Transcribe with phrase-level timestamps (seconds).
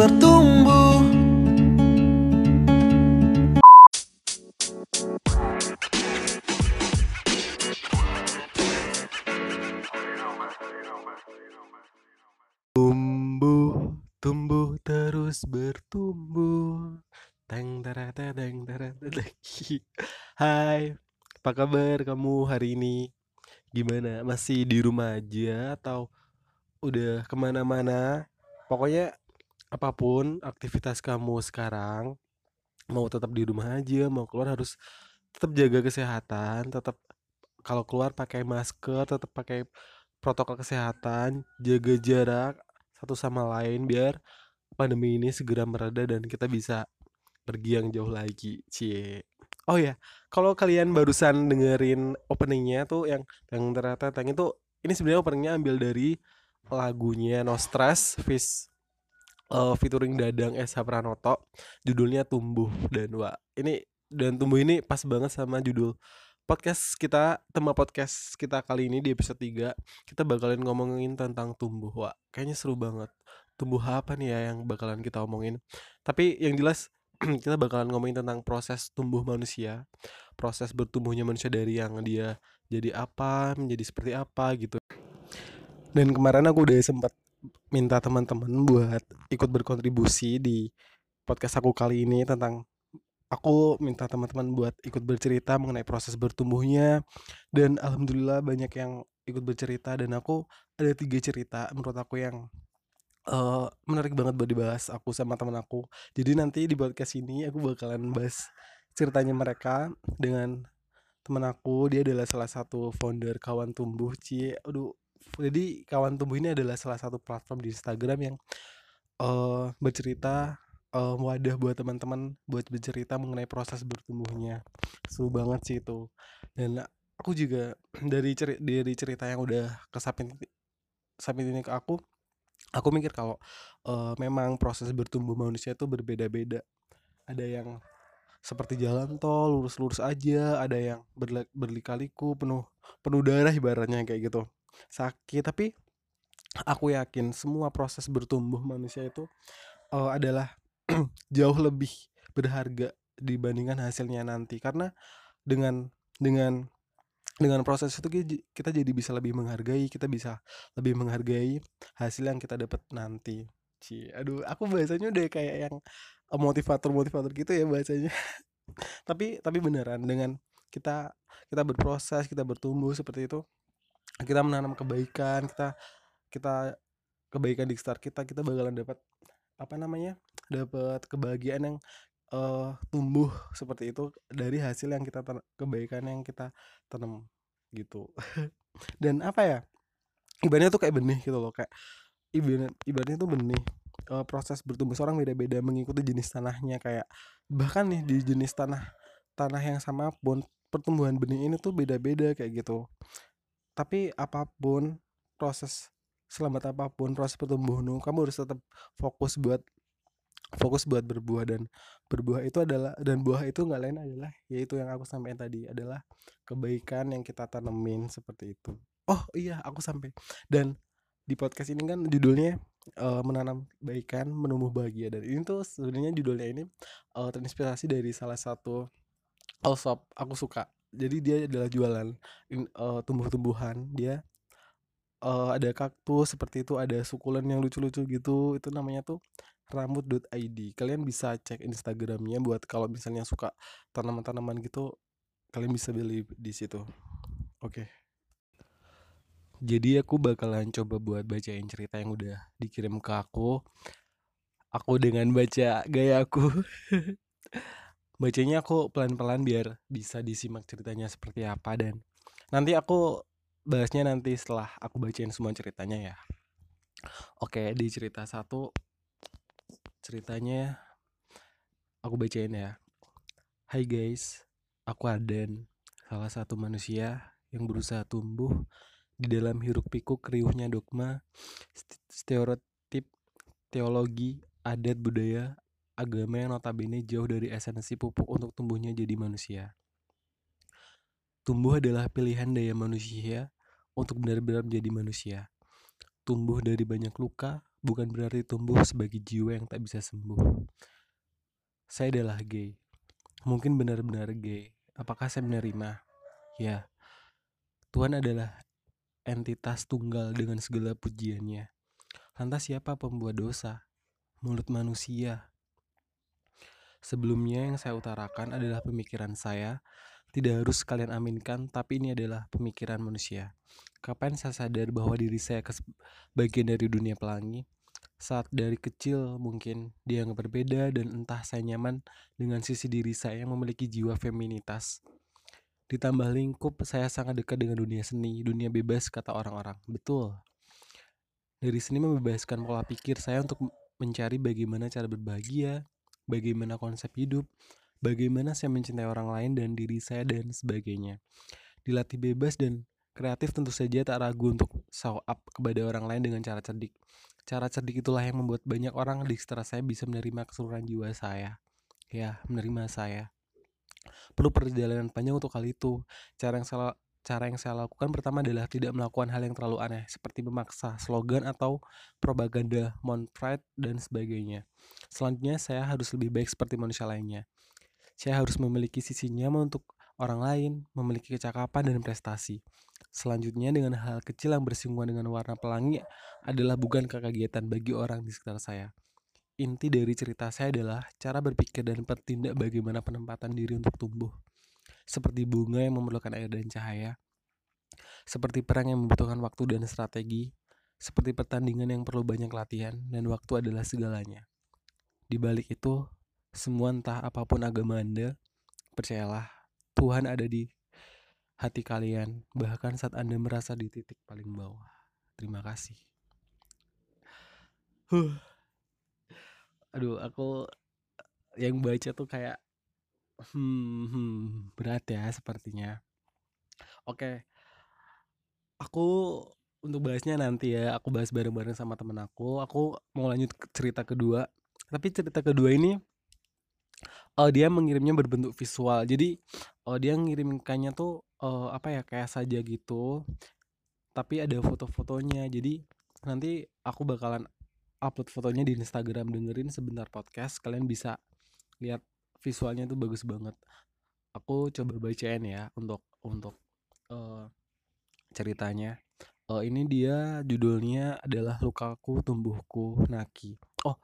[0.00, 1.04] bertumbuh
[12.72, 13.92] Tumbuh,
[14.24, 16.96] tumbuh terus bertumbuh.
[17.44, 19.12] Teng tara teng tara teng.
[20.40, 20.96] Hai,
[21.44, 23.12] apa kabar kamu hari ini?
[23.68, 24.24] Gimana?
[24.24, 26.08] Masih di rumah aja atau
[26.80, 28.24] udah ke mana-mana?
[28.64, 29.19] Pokoknya
[29.70, 32.18] apa pun aktivitas kamu sekarang,
[32.90, 34.74] mau tetap di rumah aja, mau keluar harus
[35.30, 36.98] tetap jaga kesehatan, tetap
[37.62, 39.64] kalau keluar pakai masker, tetap pakai
[40.18, 42.54] protokol kesehatan, jaga jarak
[43.00, 44.20] satu sama lain biar
[44.76, 46.84] pandemi ini segera mereda dan kita bisa
[47.48, 48.60] pergi yang jauh lagi.
[48.68, 49.24] Cie.
[49.70, 49.96] Oh ya,
[50.28, 54.52] kalau kalian barusan dengerin openingnya tuh yang yang ternyata tang itu
[54.84, 56.18] ini sebenarnya openingnya ambil dari
[56.68, 58.70] lagunya No Stress Fish
[59.50, 60.78] uh, featuring Dadang S.
[60.80, 61.50] Pranoto
[61.82, 65.94] judulnya Tumbuh dan wah ini dan Tumbuh ini pas banget sama judul
[66.46, 69.70] podcast kita tema podcast kita kali ini di episode 3
[70.06, 73.10] kita bakalan ngomongin tentang tumbuh wah kayaknya seru banget.
[73.54, 75.60] Tumbuh apa nih ya yang bakalan kita omongin?
[76.00, 76.88] Tapi yang jelas
[77.44, 79.84] kita bakalan ngomongin tentang proses tumbuh manusia
[80.40, 82.40] proses bertumbuhnya manusia dari yang dia
[82.72, 84.80] jadi apa menjadi seperti apa gitu.
[85.92, 87.12] Dan kemarin aku udah sempat
[87.72, 89.02] minta teman-teman buat
[89.32, 90.68] ikut berkontribusi di
[91.24, 92.66] podcast aku kali ini tentang
[93.30, 97.06] aku minta teman-teman buat ikut bercerita mengenai proses bertumbuhnya.
[97.48, 100.42] Dan alhamdulillah banyak yang ikut bercerita dan aku
[100.74, 102.50] ada tiga cerita menurut aku yang
[103.30, 105.86] uh, menarik banget buat dibahas aku sama teman aku.
[106.12, 108.50] Jadi nanti di podcast ini aku bakalan bahas
[108.98, 109.88] ceritanya mereka
[110.18, 110.66] dengan
[111.22, 111.88] teman aku.
[111.94, 114.12] Dia adalah salah satu founder kawan tumbuh.
[114.18, 114.90] Cie aduh
[115.38, 118.36] jadi kawan tumbuh ini adalah salah satu platform di Instagram yang
[119.20, 120.58] uh, bercerita
[120.94, 124.64] uh, wadah buat teman-teman buat bercerita mengenai proses bertumbuhnya.
[125.06, 126.10] Seru banget sih itu.
[126.56, 126.82] Dan
[127.20, 127.76] aku juga
[128.12, 130.34] dari cerita dari cerita yang udah kesapin
[131.20, 132.00] sapin ini ke aku
[132.72, 133.36] aku mikir kalau
[133.84, 136.64] uh, memang proses bertumbuh manusia itu berbeda-beda.
[137.28, 137.78] Ada yang
[138.40, 141.04] seperti jalan tol lurus-lurus aja ada yang
[141.52, 142.64] berlika-liku penuh
[143.04, 144.48] penuh darah ibaratnya kayak gitu
[144.88, 145.72] sakit tapi
[146.66, 149.26] aku yakin semua proses bertumbuh manusia itu
[149.94, 150.50] uh, adalah
[151.36, 151.90] jauh lebih
[152.34, 154.58] berharga dibandingkan hasilnya nanti.
[154.58, 154.90] Karena
[155.44, 155.86] dengan
[156.18, 156.66] dengan
[157.40, 158.08] dengan proses itu
[158.52, 160.44] kita jadi bisa lebih menghargai kita bisa
[160.76, 161.56] lebih menghargai
[161.96, 163.46] hasil yang kita dapat nanti.
[163.80, 165.74] Ci, aduh aku bahasanya udah kayak yang
[166.36, 168.12] motivator motivator gitu ya bahasanya.
[169.08, 170.38] Tapi tapi beneran dengan
[170.70, 171.10] kita
[171.50, 173.42] kita berproses kita bertumbuh seperti itu
[174.18, 175.74] kita menanam kebaikan kita
[176.30, 176.74] kita
[177.30, 178.98] kebaikan di sekitar kita kita bakalan dapat
[179.60, 180.16] apa namanya
[180.50, 181.76] dapat kebahagiaan yang
[182.34, 185.22] uh, tumbuh seperti itu dari hasil yang kita
[185.54, 186.50] kebaikan yang kita
[186.90, 187.26] tanam
[187.74, 188.10] gitu.
[189.02, 189.58] Dan apa ya
[190.42, 191.70] ibaratnya tuh kayak benih gitu loh kayak
[192.32, 193.62] ibarat ibaratnya tuh benih
[194.08, 197.06] uh, proses bertumbuh seorang beda-beda mengikuti jenis tanahnya kayak
[197.50, 198.80] bahkan nih di jenis tanah
[199.34, 202.86] tanah yang sama pun pertumbuhan benih ini tuh beda-beda kayak gitu
[203.80, 205.00] tapi apa pun
[205.40, 205.88] proses
[206.28, 208.60] selamat apa pun proses pertumbuhan kamu harus tetap
[209.00, 209.64] fokus buat
[210.60, 211.64] fokus buat berbuah dan
[212.12, 216.04] berbuah itu adalah dan buah itu nggak lain adalah yaitu yang aku sampaikan tadi adalah
[216.44, 218.76] kebaikan yang kita tanemin seperti itu.
[219.08, 220.12] Oh iya aku sampai.
[220.50, 220.76] Dan
[221.24, 222.58] di podcast ini kan judulnya
[222.98, 225.14] uh, menanam kebaikan menumbuh bahagia.
[225.14, 226.62] Dan ini tuh sebenarnya judulnya ini
[227.14, 228.90] uh, terinspirasi dari salah satu
[229.62, 232.08] shop aku suka jadi dia adalah jualan
[232.74, 234.22] uh, tumbuh-tumbuhan dia
[235.22, 239.18] uh, ada kaktus seperti itu ada sukulen yang lucu-lucu gitu itu namanya tuh
[239.70, 243.54] rambut.id kalian bisa cek instagramnya buat kalau misalnya suka
[243.94, 244.98] tanaman-tanaman gitu
[245.50, 246.78] kalian bisa beli di situ.
[247.60, 247.84] Oke.
[247.84, 247.88] Okay.
[249.60, 253.60] jadi aku bakalan coba buat bacain cerita yang udah dikirim ke aku.
[254.70, 256.46] Aku dengan baca gaya aku
[258.20, 262.04] bacanya aku pelan-pelan biar bisa disimak ceritanya seperti apa dan
[262.52, 263.24] nanti aku
[263.64, 266.16] bahasnya nanti setelah aku bacain semua ceritanya ya.
[267.40, 268.76] Oke, di cerita satu
[270.04, 270.76] ceritanya
[272.04, 272.76] aku bacain ya.
[273.72, 274.44] Hai guys,
[274.84, 275.64] aku Aden,
[276.04, 278.52] salah satu manusia yang berusaha tumbuh
[279.16, 281.24] di dalam hiruk pikuk riuhnya dogma,
[282.12, 283.08] stereotip,
[283.72, 285.56] teologi, adat budaya,
[286.00, 289.76] agama yang notabene jauh dari esensi pupuk untuk tumbuhnya jadi manusia.
[291.44, 293.52] Tumbuh adalah pilihan daya manusia
[293.92, 295.38] untuk benar-benar menjadi manusia.
[296.24, 300.68] Tumbuh dari banyak luka, bukan berarti tumbuh sebagai jiwa yang tak bisa sembuh.
[301.90, 302.76] Saya adalah gay.
[303.48, 304.72] Mungkin benar-benar gay.
[304.94, 306.00] Apakah saya menerima?
[306.60, 306.86] Ya.
[307.90, 308.62] Tuhan adalah
[309.24, 311.72] entitas tunggal dengan segala pujiannya.
[312.38, 313.88] Lantas siapa pembuat dosa?
[314.44, 315.50] Mulut manusia.
[317.00, 319.80] Sebelumnya yang saya utarakan adalah pemikiran saya
[320.30, 323.56] tidak harus kalian aminkan, tapi ini adalah pemikiran manusia.
[323.98, 325.60] Kapan saya sadar bahwa diri saya
[326.32, 327.66] bagian dari dunia pelangi?
[328.20, 332.04] Saat dari kecil mungkin dia yang berbeda dan entah saya nyaman
[332.36, 335.02] dengan sisi diri saya yang memiliki jiwa feminitas.
[335.90, 339.74] Ditambah lingkup, saya sangat dekat dengan dunia seni, dunia bebas kata orang-orang.
[339.90, 340.36] Betul.
[341.58, 343.66] Dari seni membebaskan pola pikir saya untuk
[343.98, 345.82] mencari bagaimana cara berbahagia,
[346.28, 347.46] bagaimana konsep hidup,
[348.00, 351.20] bagaimana saya mencintai orang lain dan diri saya dan sebagainya.
[351.84, 356.40] Dilatih bebas dan kreatif tentu saja tak ragu untuk show up kepada orang lain dengan
[356.40, 356.96] cara cerdik.
[357.44, 361.60] Cara cerdik itulah yang membuat banyak orang di sekitar saya bisa menerima keseluruhan jiwa saya.
[362.10, 363.34] Ya, menerima saya.
[364.32, 366.00] Perlu perjalanan panjang untuk hal itu.
[366.38, 370.04] Cara yang salah cara yang saya lakukan pertama adalah tidak melakukan hal yang terlalu aneh
[370.08, 371.84] seperti memaksa slogan atau
[372.18, 374.64] propaganda Montpride dan sebagainya.
[375.12, 377.44] Selanjutnya saya harus lebih baik seperti manusia lainnya.
[378.16, 382.60] Saya harus memiliki sisi nyaman untuk orang lain, memiliki kecakapan dan prestasi.
[383.08, 385.98] Selanjutnya dengan hal kecil yang bersinggungan dengan warna pelangi
[386.44, 388.92] adalah bukan kekagetan bagi orang di sekitar saya.
[389.60, 394.32] Inti dari cerita saya adalah cara berpikir dan bertindak bagaimana penempatan diri untuk tumbuh.
[395.10, 397.18] Seperti bunga yang memerlukan air dan cahaya.
[398.22, 400.54] Seperti perang yang membutuhkan waktu dan strategi.
[401.02, 404.46] Seperti pertandingan yang perlu banyak latihan dan waktu adalah segalanya.
[405.26, 406.06] Di balik itu,
[406.54, 408.38] semua entah apa pun agama Anda,
[408.94, 409.50] percayalah
[409.98, 410.70] Tuhan ada di
[411.58, 414.86] hati kalian, bahkan saat Anda merasa di titik paling bawah.
[415.34, 415.98] Terima kasih.
[418.14, 418.36] Huh.
[419.90, 420.70] Aduh, aku
[421.58, 422.62] yang baca tuh kayak
[423.40, 424.38] hmm, hmm
[424.76, 425.98] berat ya sepertinya.
[427.08, 427.44] Oke.
[428.80, 429.40] Aku
[429.80, 432.60] untuk bahasnya nanti ya, aku bahas bareng-bareng sama temen aku.
[432.64, 434.48] Aku mau lanjut cerita kedua.
[434.92, 435.96] Tapi cerita kedua ini
[437.40, 439.04] uh, dia mengirimnya berbentuk visual.
[439.08, 439.40] Jadi,
[439.88, 443.24] uh, dia ngirimkannya tuh, uh, apa ya, kayak saja gitu,
[444.12, 445.48] tapi ada foto-fotonya.
[445.48, 445.80] Jadi,
[446.28, 447.48] nanti aku bakalan
[448.00, 451.20] upload fotonya di Instagram, dengerin sebentar podcast, kalian bisa
[451.80, 452.04] lihat
[452.40, 453.54] visualnya tuh bagus banget.
[454.34, 456.58] Aku coba bacain ya untuk untuk,
[457.12, 457.48] uh,
[458.34, 459.00] ceritanya.
[459.50, 463.58] Uh, ini dia judulnya adalah Lukaku Tumbuhku Naki.
[463.82, 463.98] Oh,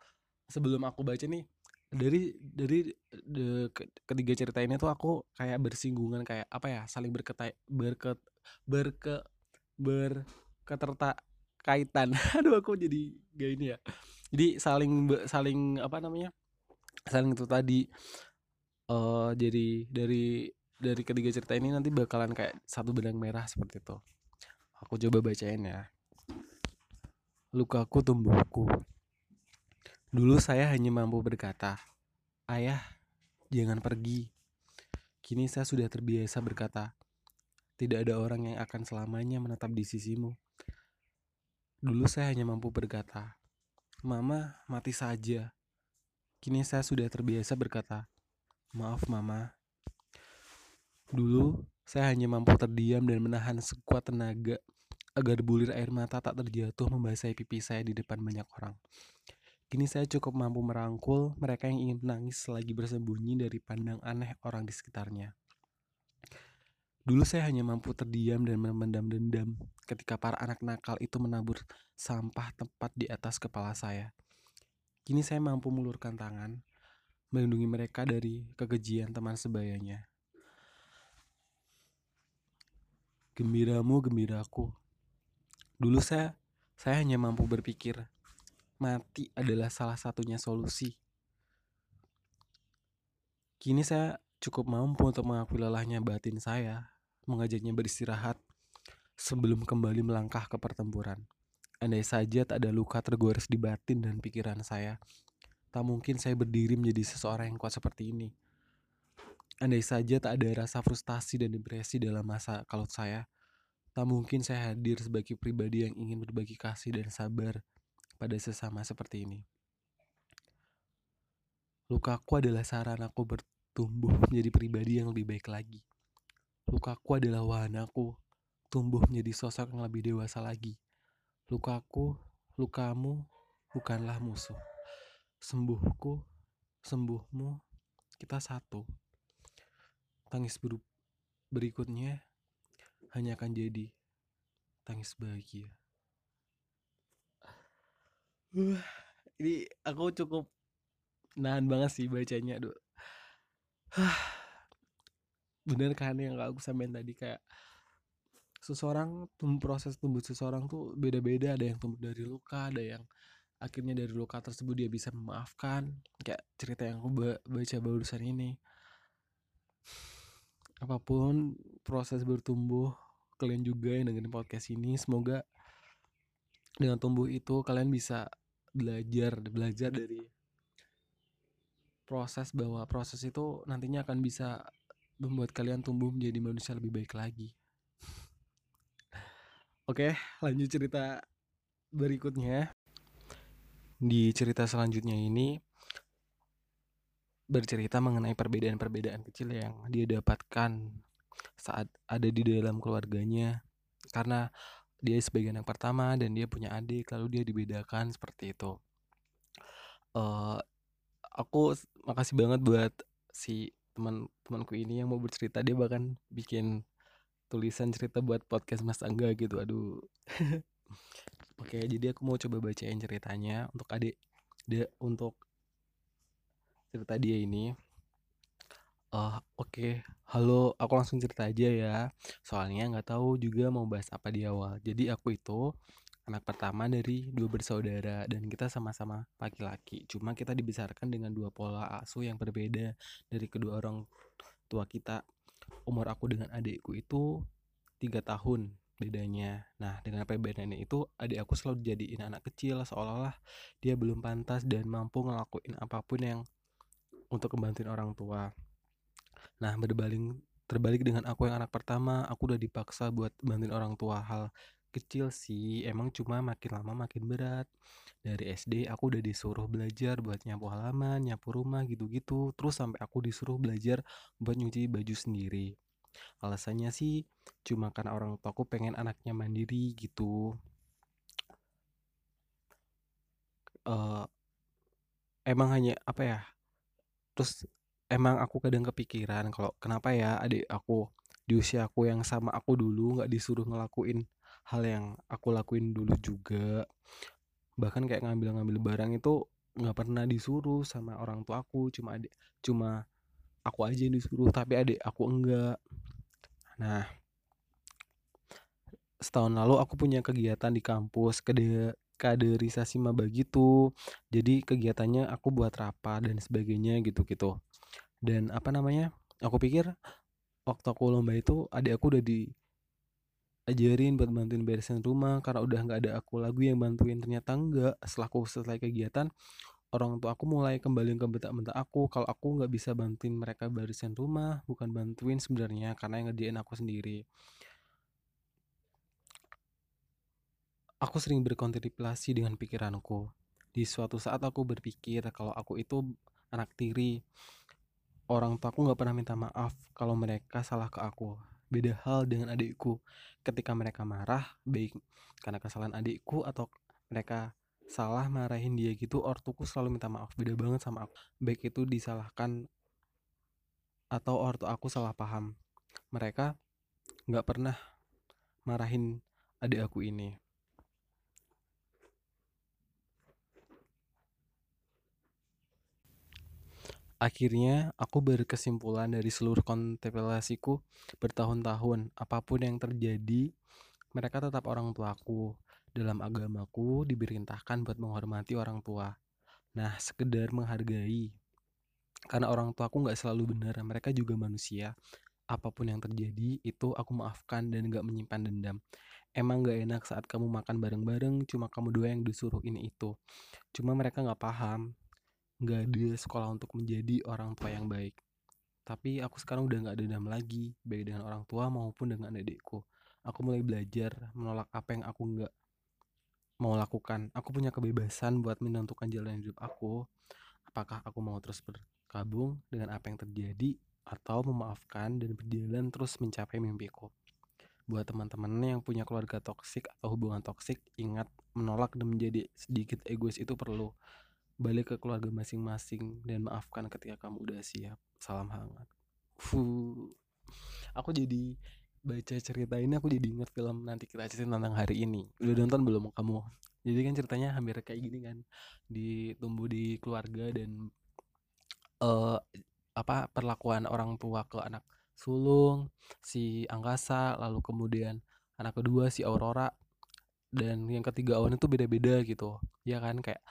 [0.50, 1.46] sebelum aku baca nih
[1.86, 3.70] dari dari de,
[4.02, 8.18] ketiga cerita ini tuh aku kayak bersinggungan kayak apa ya saling berketai berket
[8.66, 9.22] berke
[9.78, 11.14] berketerta
[11.62, 13.78] kaitan aduh aku jadi gak ini ya
[14.34, 14.92] jadi saling
[15.30, 16.34] saling apa namanya
[17.06, 17.86] saling itu tadi
[18.90, 23.96] uh, jadi dari dari ketiga cerita ini nanti bakalan kayak satu benang merah seperti itu
[24.76, 25.88] aku coba bacain ya
[27.56, 28.68] lukaku tumbuhku
[30.16, 31.76] Dulu saya hanya mampu berkata,
[32.48, 32.80] "Ayah,
[33.52, 34.32] jangan pergi."
[35.20, 36.96] Kini saya sudah terbiasa berkata,
[37.76, 40.32] "Tidak ada orang yang akan selamanya menetap di sisimu."
[41.84, 43.36] Dulu saya hanya mampu berkata,
[44.06, 45.52] "Mama, mati saja."
[46.40, 48.08] Kini saya sudah terbiasa berkata,
[48.74, 49.54] "Maaf, Mama."
[51.12, 54.58] Dulu saya hanya mampu terdiam dan menahan sekuat tenaga
[55.14, 58.74] agar bulir air mata tak terjatuh membasahi pipi saya di depan banyak orang.
[59.66, 64.62] Kini saya cukup mampu merangkul mereka yang ingin menangis selagi bersembunyi dari pandang aneh orang
[64.62, 65.34] di sekitarnya.
[67.06, 69.54] Dulu saya hanya mampu terdiam dan memendam dendam
[69.86, 71.62] ketika para anak nakal itu menabur
[71.94, 74.10] sampah tepat di atas kepala saya.
[75.06, 76.58] Kini saya mampu mengulurkan tangan,
[77.30, 80.06] melindungi mereka dari kekejian teman sebayanya.
[83.36, 84.72] Gembiramu gembiraku.
[85.76, 86.32] Dulu saya
[86.76, 88.08] saya hanya mampu berpikir
[88.76, 90.92] mati adalah salah satunya solusi.
[93.56, 96.92] Kini saya cukup mampu untuk mengakui lelahnya batin saya,
[97.24, 98.36] mengajaknya beristirahat
[99.16, 101.24] sebelum kembali melangkah ke pertempuran.
[101.80, 105.00] Andai saja tak ada luka tergores di batin dan pikiran saya,
[105.76, 108.32] tak mungkin saya berdiri menjadi seseorang yang kuat seperti ini.
[109.60, 113.28] Andai saja tak ada rasa frustasi dan depresi dalam masa kalau saya,
[113.92, 117.60] tak mungkin saya hadir sebagai pribadi yang ingin berbagi kasih dan sabar
[118.16, 119.44] pada sesama seperti ini.
[121.92, 125.84] Lukaku adalah saran aku bertumbuh menjadi pribadi yang lebih baik lagi.
[126.72, 128.16] Lukaku adalah wahanaku
[128.72, 130.80] tumbuh menjadi sosok yang lebih dewasa lagi.
[131.52, 132.16] Lukaku,
[132.56, 133.28] lukamu,
[133.76, 134.56] bukanlah musuh.
[135.46, 136.18] Sembuhku,
[136.82, 137.50] sembuhmu,
[138.18, 138.82] kita satu.
[140.26, 140.58] Tangis
[141.54, 142.18] berikutnya
[143.14, 143.86] hanya akan jadi
[144.82, 145.70] tangis bahagia.
[148.58, 148.74] Uh,
[149.38, 150.50] ini aku cukup
[151.38, 152.74] nahan banget sih bacanya, aduh.
[155.62, 157.38] Bener kan yang aku sampein tadi kayak
[158.58, 159.30] seseorang
[159.62, 163.06] proses tumbuh seseorang tuh beda-beda ada yang tumbuh dari luka ada yang
[163.56, 165.88] akhirnya dari luka tersebut dia bisa memaafkan
[166.20, 167.08] kayak cerita yang aku
[167.48, 168.50] baca barusan ini
[170.76, 172.92] apa pun proses bertumbuh
[173.40, 175.40] kalian juga yang dengerin podcast ini semoga
[176.76, 178.28] dengan tumbuh itu kalian bisa
[178.76, 180.20] belajar belajar dari
[182.04, 184.68] proses bahwa proses itu nantinya akan bisa
[185.16, 187.56] membuat kalian tumbuh menjadi manusia lebih baik lagi
[189.90, 190.12] Oke,
[190.44, 191.24] lanjut cerita
[191.88, 192.75] berikutnya.
[193.96, 195.56] Di cerita selanjutnya ini
[197.46, 200.92] bercerita mengenai perbedaan-perbedaan kecil yang dia dapatkan
[201.56, 203.64] saat ada di dalam keluarganya.
[204.12, 204.50] Karena
[205.00, 208.76] dia sebagai anak pertama dan dia punya adik lalu dia dibedakan seperti itu.
[210.12, 210.60] Uh,
[211.32, 212.92] aku makasih banget buat
[213.32, 215.64] si teman-temanku ini yang mau bercerita.
[215.64, 216.84] Dia bahkan bikin
[217.48, 219.56] tulisan cerita buat podcast Mas Angga gitu.
[219.56, 220.04] Aduh
[221.60, 224.16] oke jadi aku mau coba bacain ceritanya untuk adik
[224.66, 225.38] dia untuk
[226.90, 227.76] cerita dia ini.
[229.14, 229.92] Uh, oke okay.
[230.28, 231.96] halo aku langsung cerita aja ya.
[232.42, 234.82] Soalnya nggak tahu juga mau bahas apa di awal.
[234.82, 235.70] Jadi aku itu
[236.26, 240.02] anak pertama dari dua bersaudara dan kita sama-sama laki-laki.
[240.10, 242.98] Cuma kita dibesarkan dengan dua pola asuh yang berbeda
[243.30, 244.02] dari kedua orang
[244.66, 245.22] tua kita.
[245.86, 247.38] Umur aku dengan adikku itu
[248.02, 249.68] tiga tahun bedanya.
[249.80, 253.36] Nah, dengan perbedaannya itu adik aku selalu jadiin anak kecil seolah-olah
[253.80, 256.40] dia belum pantas dan mampu ngelakuin apa pun yang
[257.28, 258.50] untuk membantuin orang tua.
[259.60, 260.36] Nah, berbalik
[260.66, 264.50] terbalik dengan aku yang anak pertama, aku udah dipaksa buat bantuin orang tua hal
[264.90, 267.68] kecil sih, emang cuma makin lama makin berat.
[268.24, 273.22] Dari SD aku udah disuruh belajar buat nyapu halaman, nyapu rumah gitu-gitu, terus sampai aku
[273.22, 274.02] disuruh belajar
[274.40, 275.76] buat nyuci baju sendiri.
[276.44, 277.24] Alasannya sih
[277.66, 280.56] cuma karena orang tua aku pengen anaknya mandiri gitu.
[283.86, 284.26] Uh,
[285.46, 286.40] emang hanya apa ya?
[287.38, 287.66] Terus
[288.10, 291.10] emang aku kadang kepikiran kalau kenapa ya adik aku
[291.46, 294.26] di usia aku yang sama aku dulu nggak disuruh ngelakuin
[294.70, 296.86] hal yang aku lakuin dulu juga
[297.78, 299.46] bahkan kayak ngambil-ngambil barang itu
[299.78, 302.32] nggak pernah disuruh sama orang tua aku cuma adik
[302.64, 303.04] cuma
[303.66, 305.76] aku aja yang disuruh tapi adik aku enggak.
[306.78, 307.04] Nah
[309.18, 313.92] setahun lalu aku punya kegiatan di kampus kade kaderisasi maba gitu
[314.28, 317.58] jadi kegiatannya aku buat rapat dan sebagainya gitu gitu.
[318.22, 319.92] Dan apa namanya aku pikir
[320.64, 322.48] waktu aku lomba itu adik aku udah di
[323.66, 327.18] ajarin buat bantuin beresin rumah karena udah nggak ada aku lagu yang bantuin.
[327.18, 327.94] Ternyata enggak.
[328.06, 329.26] Setelah aku selesai kegiatan
[329.96, 334.12] orang tua aku mulai kembali ke bentak-bentak aku kalau aku nggak bisa bantuin mereka beresin
[334.12, 337.24] rumah bukan bantuin sebenarnya karena yang ngerjain aku sendiri.
[341.00, 343.32] Aku sering berkontemplasi dengan pikiranku.
[343.72, 346.04] Di suatu saat aku berpikir kalau aku itu
[346.52, 347.20] anak tiri
[348.28, 351.40] orang tua aku nggak pernah minta maaf kalau mereka salah ke aku.
[351.72, 353.00] Beda hal dengan adikku.
[353.42, 354.94] Ketika mereka marah, baik
[355.42, 356.70] karena kesalahan adikku atau
[357.10, 357.54] mereka
[357.86, 360.34] salah marahin dia gitu, ortuku selalu minta maaf.
[360.34, 361.14] Beda banget sama aku.
[361.38, 362.66] Baik itu disalahkan
[364.06, 365.54] atau ortu aku salah paham.
[366.14, 366.54] Mereka
[367.26, 367.76] nggak pernah
[368.66, 369.22] marahin
[369.62, 370.38] adik aku ini.
[377.16, 380.84] Akhirnya, aku berkesimpulan dari seluruh kontemplasiku
[381.16, 383.56] bertahun-tahun, apa pun yang terjadi,
[384.12, 385.56] mereka tetap orang tuaku.
[385.96, 389.16] Dalam agamaku diberintahkan buat menghormati orang tua.
[389.80, 391.32] Nah, sekedar menghargai.
[392.28, 394.92] Karena orang tuaku nggak selalu benar, mereka juga manusia.
[395.48, 398.76] Apa pun yang terjadi, itu aku maafkan dan nggak menyimpan dendam.
[399.32, 403.16] Emang gak enak saat kamu makan bareng-bareng, cuma kamu dua yang disuruh ini itu.
[403.72, 404.92] Cuma mereka nggak paham,
[405.64, 408.20] nggak ada sekolah untuk menjadi orang tua yang baik.
[408.84, 412.84] Tapi aku sekarang udah nggak dendam lagi, baik dengan orang tua maupun dengan adikku.
[413.24, 415.52] Aku mulai belajar menolak apa yang aku nggak
[416.56, 417.28] mau lakukan.
[417.36, 420.04] Aku punya kebebasan buat menentukan jalan hidup aku.
[420.68, 426.62] Apakah aku mau terus berkabung dengan apa yang terjadi atau memaafkan dan berjalan terus mencapai
[426.62, 427.10] mimpiku.
[427.86, 433.38] buat teman-teman yang punya keluarga toksik atau hubungan toksik ingat menolak dan menjadi sedikit egois
[433.38, 433.94] itu perlu
[434.58, 438.90] balik ke keluarga masing-masing dan maafkan ketika kamu udah siap salam hangat
[439.38, 440.10] Fuh.
[440.98, 441.54] aku jadi
[442.06, 445.26] baca cerita ini aku jadi inget film nanti kita cerita tentang hari ini.
[445.42, 446.38] Udah nonton belum kamu?
[446.86, 448.36] Jadi kan ceritanya hampir kayak gini kan.
[448.86, 450.86] Ditumbuh di keluarga dan
[451.98, 452.38] uh,
[452.94, 454.86] apa perlakuan orang tua ke anak
[455.18, 455.90] sulung
[456.22, 458.22] si angkasa lalu kemudian
[458.60, 459.68] anak kedua si aurora
[460.54, 462.62] dan yang ketiga awan itu beda-beda gitu.
[462.86, 463.42] Ya kan kayak